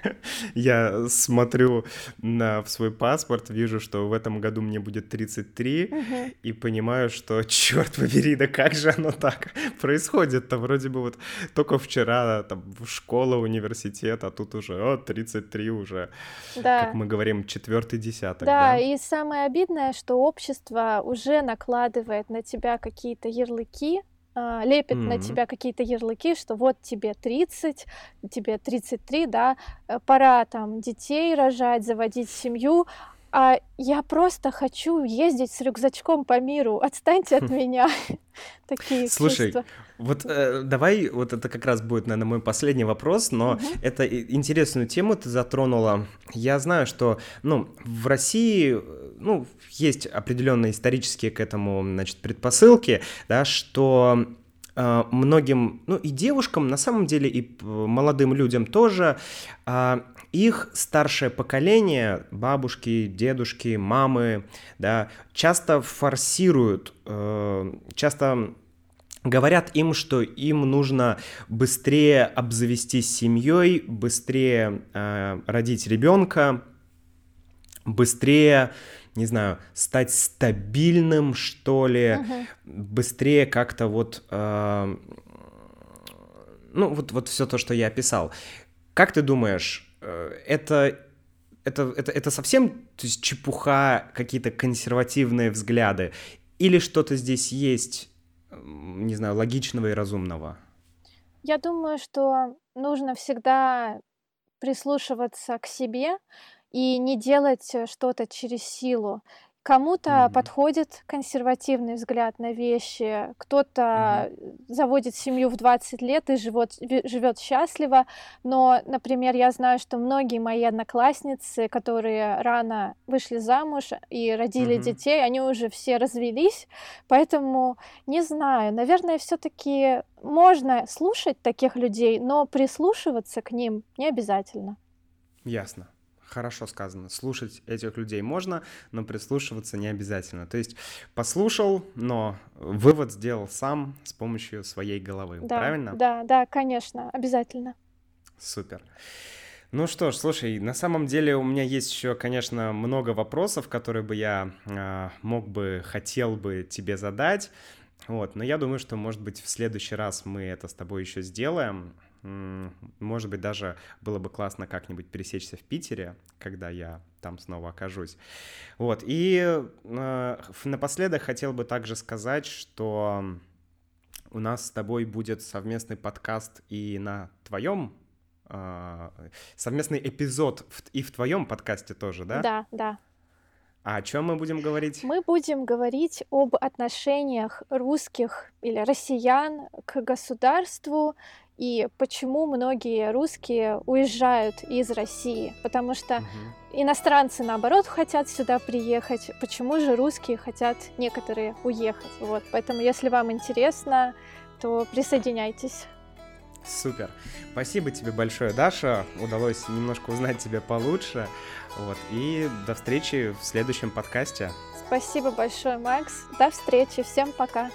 Я 0.54 1.08
смотрю 1.08 1.84
на 2.22 2.62
в 2.62 2.68
свой 2.68 2.90
паспорт, 2.92 3.50
вижу, 3.50 3.80
что 3.80 4.08
в 4.08 4.12
этом 4.12 4.40
году 4.40 4.60
мне 4.62 4.78
будет 4.78 5.08
33, 5.08 5.88
Мгм. 5.90 6.32
и 6.42 6.52
понимаю, 6.52 7.10
что, 7.10 7.42
черт 7.48 7.96
побери, 7.96 8.36
да 8.36 8.46
как 8.46 8.74
же 8.74 8.94
оно 8.96 9.10
так 9.10 9.52
происходит-то? 9.80 10.58
Вроде 10.58 10.88
бы 10.88 11.00
вот 11.00 11.18
только 11.54 11.78
вчера 11.78 12.42
там 12.44 12.62
в 12.78 12.86
школа, 12.86 13.36
университет, 13.36 14.24
а 14.24 14.30
тут 14.30 14.54
уже, 14.54 14.74
о, 14.80 14.96
33 14.96 15.70
уже, 15.70 16.10
Да. 16.56 16.84
как 16.84 16.94
мы 16.94 17.06
говорим, 17.06 17.44
четвертый 17.44 17.98
десяток, 17.98 18.46
Да, 18.46 18.72
да? 18.72 18.78
и 18.78 18.96
самое 18.98 19.46
обидное, 19.46 19.92
что 19.92 20.14
общество 20.16 21.00
уже 21.04 21.42
накладывает 21.42 22.30
на 22.30 22.42
тебя 22.42 22.78
какие-то 22.78 23.28
ярлыки, 23.28 24.00
а, 24.36 24.64
лепит 24.64 25.06
на 25.06 25.14
Мгм. 25.14 25.20
тебя 25.20 25.46
какие-то 25.46 25.82
ярлыки, 25.82 26.34
что 26.34 26.56
вот 26.56 26.80
тебе 26.82 27.14
30, 27.14 27.86
тебе 28.30 28.58
33, 28.58 29.26
да, 29.26 29.56
э, 29.88 29.98
пора 30.04 30.44
там 30.44 30.80
детей 30.80 31.34
рожать, 31.34 31.84
заводить 31.86 32.30
семью, 32.30 32.86
а 33.32 33.58
я 33.76 34.02
просто 34.02 34.50
хочу 34.50 35.04
ездить 35.04 35.52
с 35.52 35.60
рюкзачком 35.60 36.24
по 36.24 36.40
миру. 36.40 36.78
Отстаньте 36.78 37.36
от 37.36 37.50
меня. 37.50 37.90
Такие 38.66 39.08
Слушай, 39.08 39.52
чувства. 39.52 39.64
Вот 39.98 40.24
э, 40.24 40.62
давай, 40.62 41.08
вот 41.08 41.32
это 41.32 41.48
как 41.48 41.64
раз 41.64 41.80
будет, 41.80 42.06
наверное, 42.06 42.28
мой 42.28 42.40
последний 42.40 42.84
вопрос, 42.84 43.32
но 43.32 43.58
это 43.82 44.06
интересную 44.06 44.86
тему 44.86 45.16
ты 45.16 45.28
затронула. 45.28 46.06
Я 46.32 46.58
знаю, 46.58 46.86
что, 46.86 47.18
ну, 47.42 47.68
в 47.84 48.06
России, 48.06 48.78
ну, 49.18 49.46
есть 49.70 50.06
определенные 50.06 50.72
исторические 50.72 51.30
к 51.30 51.40
этому, 51.40 51.82
значит, 51.82 52.18
предпосылки, 52.18 53.02
да, 53.28 53.44
что 53.44 54.26
э, 54.74 55.04
многим, 55.10 55.82
ну, 55.86 55.96
и 55.96 56.10
девушкам, 56.10 56.68
на 56.68 56.76
самом 56.76 57.06
деле, 57.06 57.28
и 57.30 57.56
молодым 57.62 58.34
людям 58.34 58.66
тоже, 58.66 59.18
а, 59.64 60.04
их 60.32 60.70
старшее 60.74 61.30
поколение, 61.30 62.26
бабушки, 62.30 63.06
дедушки, 63.06 63.76
мамы, 63.76 64.44
да, 64.78 65.08
часто 65.32 65.80
форсируют, 65.80 66.92
э, 67.06 67.72
часто 67.94 68.54
говорят 69.24 69.70
им, 69.74 69.92
что 69.94 70.22
им 70.22 70.70
нужно 70.70 71.18
быстрее 71.48 72.24
обзавестись 72.24 73.14
семьей, 73.16 73.80
быстрее 73.86 74.82
э, 74.94 75.40
родить 75.46 75.86
ребенка, 75.86 76.62
быстрее, 77.84 78.72
не 79.14 79.26
знаю, 79.26 79.58
стать 79.74 80.12
стабильным, 80.12 81.34
что 81.34 81.86
ли, 81.86 82.18
Мгм. 82.20 82.46
быстрее 82.64 83.46
как-то 83.46 83.86
вот, 83.86 84.22
э, 84.30 84.96
ну 86.72 86.88
вот 86.94 87.12
вот 87.12 87.28
все 87.28 87.46
то, 87.46 87.58
что 87.58 87.74
я 87.74 87.86
описал. 87.86 88.32
Как 88.94 89.12
ты 89.12 89.22
думаешь, 89.22 89.85
это 90.00 91.06
это, 91.66 91.92
это, 91.96 92.12
это 92.12 92.30
совсем 92.30 92.86
то 92.96 93.06
есть, 93.06 93.22
чепуха, 93.22 94.10
какие-то 94.14 94.52
консервативные 94.52 95.50
взгляды? 95.50 96.12
Или 96.58 96.78
что-то 96.78 97.16
здесь 97.16 97.50
есть, 97.50 98.08
не 98.52 99.16
знаю, 99.16 99.34
логичного 99.34 99.90
и 99.90 99.92
разумного? 99.92 100.56
Я 101.42 101.58
думаю, 101.58 101.98
что 101.98 102.56
нужно 102.76 103.14
всегда 103.14 104.00
прислушиваться 104.60 105.58
к 105.58 105.66
себе 105.66 106.18
и 106.70 106.98
не 106.98 107.18
делать 107.18 107.74
э, 107.74 107.86
что-то 107.86 108.26
через 108.26 108.62
силу. 108.62 109.22
Кому-то 109.66 110.10
Мгм. 110.10 110.32
подходит 110.32 111.02
консервативный 111.06 111.94
взгляд 111.94 112.38
на 112.38 112.52
вещи, 112.52 113.34
кто-то 113.36 114.30
заводит 114.68 115.16
семью 115.16 115.48
в 115.48 115.56
20 115.56 116.00
лет 116.02 116.30
и 116.30 116.36
живет, 116.36 116.74
живет 116.80 117.40
счастливо. 117.40 118.06
Но, 118.44 118.80
например, 118.86 119.34
я 119.34 119.50
знаю, 119.50 119.80
что 119.80 119.96
многие 119.98 120.38
мои 120.38 120.62
одноклассницы, 120.62 121.66
которые 121.66 122.40
рано 122.42 122.94
вышли 123.08 123.38
замуж 123.38 123.90
и 124.08 124.36
родили 124.36 124.74
Мгм. 124.74 124.82
детей, 124.82 125.20
они 125.20 125.40
уже 125.40 125.68
все 125.68 125.96
развелись. 125.96 126.68
Поэтому 127.08 127.76
не 128.06 128.22
знаю, 128.22 128.72
наверное, 128.72 129.18
все-таки 129.18 130.02
можно 130.22 130.86
слушать 130.86 131.42
таких 131.42 131.74
людей, 131.74 132.20
но 132.20 132.46
прислушиваться 132.46 133.42
к 133.42 133.50
ним 133.50 133.82
не 133.98 134.06
обязательно. 134.06 134.76
Ясно. 135.44 135.88
Хорошо 136.26 136.66
сказано. 136.66 137.08
Слушать 137.08 137.62
этих 137.66 137.96
людей 137.96 138.20
можно, 138.20 138.62
но 138.92 139.04
прислушиваться 139.04 139.76
не 139.76 139.88
обязательно. 139.88 140.46
То 140.46 140.58
есть 140.58 140.76
послушал, 141.14 141.84
но 141.94 142.36
вывод 142.56 143.12
сделал 143.12 143.48
сам 143.48 143.96
с 144.04 144.12
помощью 144.12 144.64
своей 144.64 145.00
головы. 145.00 145.38
Да, 145.42 145.58
Правильно? 145.58 145.94
да, 145.94 146.24
да, 146.24 146.46
конечно, 146.46 147.10
обязательно. 147.10 147.74
Супер. 148.38 148.82
Ну 149.72 149.86
что 149.86 150.10
ж, 150.10 150.16
слушай, 150.16 150.58
на 150.58 150.74
самом 150.74 151.06
деле 151.06 151.36
у 151.36 151.42
меня 151.42 151.62
есть 151.62 151.92
еще, 151.92 152.14
конечно, 152.14 152.72
много 152.72 153.10
вопросов, 153.10 153.68
которые 153.68 154.02
бы 154.02 154.14
я 154.14 154.52
а, 154.66 155.10
мог 155.22 155.48
бы, 155.48 155.82
хотел 155.84 156.36
бы 156.36 156.66
тебе 156.68 156.96
задать. 156.96 157.50
Вот, 158.08 158.36
но 158.36 158.44
я 158.44 158.58
думаю, 158.58 158.78
что, 158.78 158.96
может 158.96 159.20
быть, 159.20 159.42
в 159.42 159.48
следующий 159.48 159.96
раз 159.96 160.24
мы 160.24 160.42
это 160.42 160.68
с 160.68 160.74
тобой 160.74 161.02
еще 161.02 161.22
сделаем. 161.22 161.94
Может 162.98 163.30
быть, 163.30 163.40
даже 163.40 163.76
было 164.00 164.18
бы 164.18 164.28
классно 164.30 164.66
как-нибудь 164.66 165.08
пересечься 165.08 165.56
в 165.56 165.60
Питере, 165.62 166.16
когда 166.38 166.70
я 166.70 167.00
там 167.20 167.38
снова 167.38 167.70
окажусь. 167.70 168.16
Вот, 168.78 169.02
и 169.06 169.62
э, 169.84 170.36
напоследок 170.64 171.22
хотел 171.22 171.52
бы 171.52 171.64
также 171.64 171.96
сказать, 171.96 172.46
что 172.46 173.24
у 174.30 174.38
нас 174.38 174.66
с 174.66 174.70
тобой 174.70 175.04
будет 175.04 175.42
совместный 175.42 175.96
подкаст 175.96 176.62
и 176.68 176.98
на 176.98 177.30
твоем 177.44 177.94
а, 178.48 179.12
совместный 179.56 179.98
эпизод 179.98 180.64
в- 180.68 180.88
и 180.92 181.02
в 181.02 181.10
твоем 181.10 181.46
подкасте 181.46 181.94
тоже, 181.94 182.24
да? 182.24 182.42
Да, 182.42 182.66
да. 182.70 182.98
А 183.82 183.96
о 183.96 184.02
чем 184.02 184.24
мы 184.24 184.36
будем 184.36 184.60
говорить? 184.60 185.04
Мы 185.04 185.20
будем 185.20 185.64
говорить 185.64 186.24
об 186.30 186.56
отношениях 186.56 187.62
русских 187.70 188.52
или 188.60 188.78
россиян 188.78 189.68
к 189.84 190.00
государству 190.02 191.14
и 191.56 191.88
почему 191.98 192.46
многие 192.46 193.10
русские 193.12 193.80
уезжают 193.86 194.62
из 194.64 194.90
России. 194.90 195.54
Потому 195.62 195.94
что 195.94 196.20
Мгм. 196.20 196.54
иностранцы, 196.72 197.42
наоборот, 197.42 197.86
хотят 197.86 198.28
сюда 198.28 198.58
приехать. 198.58 199.30
Почему 199.40 199.78
же 199.80 199.96
русские 199.96 200.36
хотят 200.36 200.76
некоторые 200.98 201.54
уехать? 201.64 202.10
Вот. 202.20 202.42
Поэтому, 202.52 202.80
если 202.80 203.08
вам 203.08 203.32
интересно, 203.32 204.14
то 204.60 204.86
присоединяйтесь. 204.92 205.86
Супер. 206.66 207.10
Спасибо 207.52 207.90
тебе 207.92 208.10
большое, 208.10 208.52
Даша. 208.52 209.06
Удалось 209.22 209.68
немножко 209.68 210.10
узнать 210.10 210.38
тебя 210.38 210.60
получше. 210.60 211.28
Вот. 211.78 211.96
И 212.10 212.48
до 212.66 212.74
встречи 212.74 213.34
в 213.40 213.44
следующем 213.44 213.90
подкасте. 213.90 214.50
Спасибо 214.86 215.30
большое, 215.30 215.78
Макс. 215.78 216.12
До 216.38 216.50
встречи. 216.50 217.02
Всем 217.02 217.32
пока. 217.32 217.70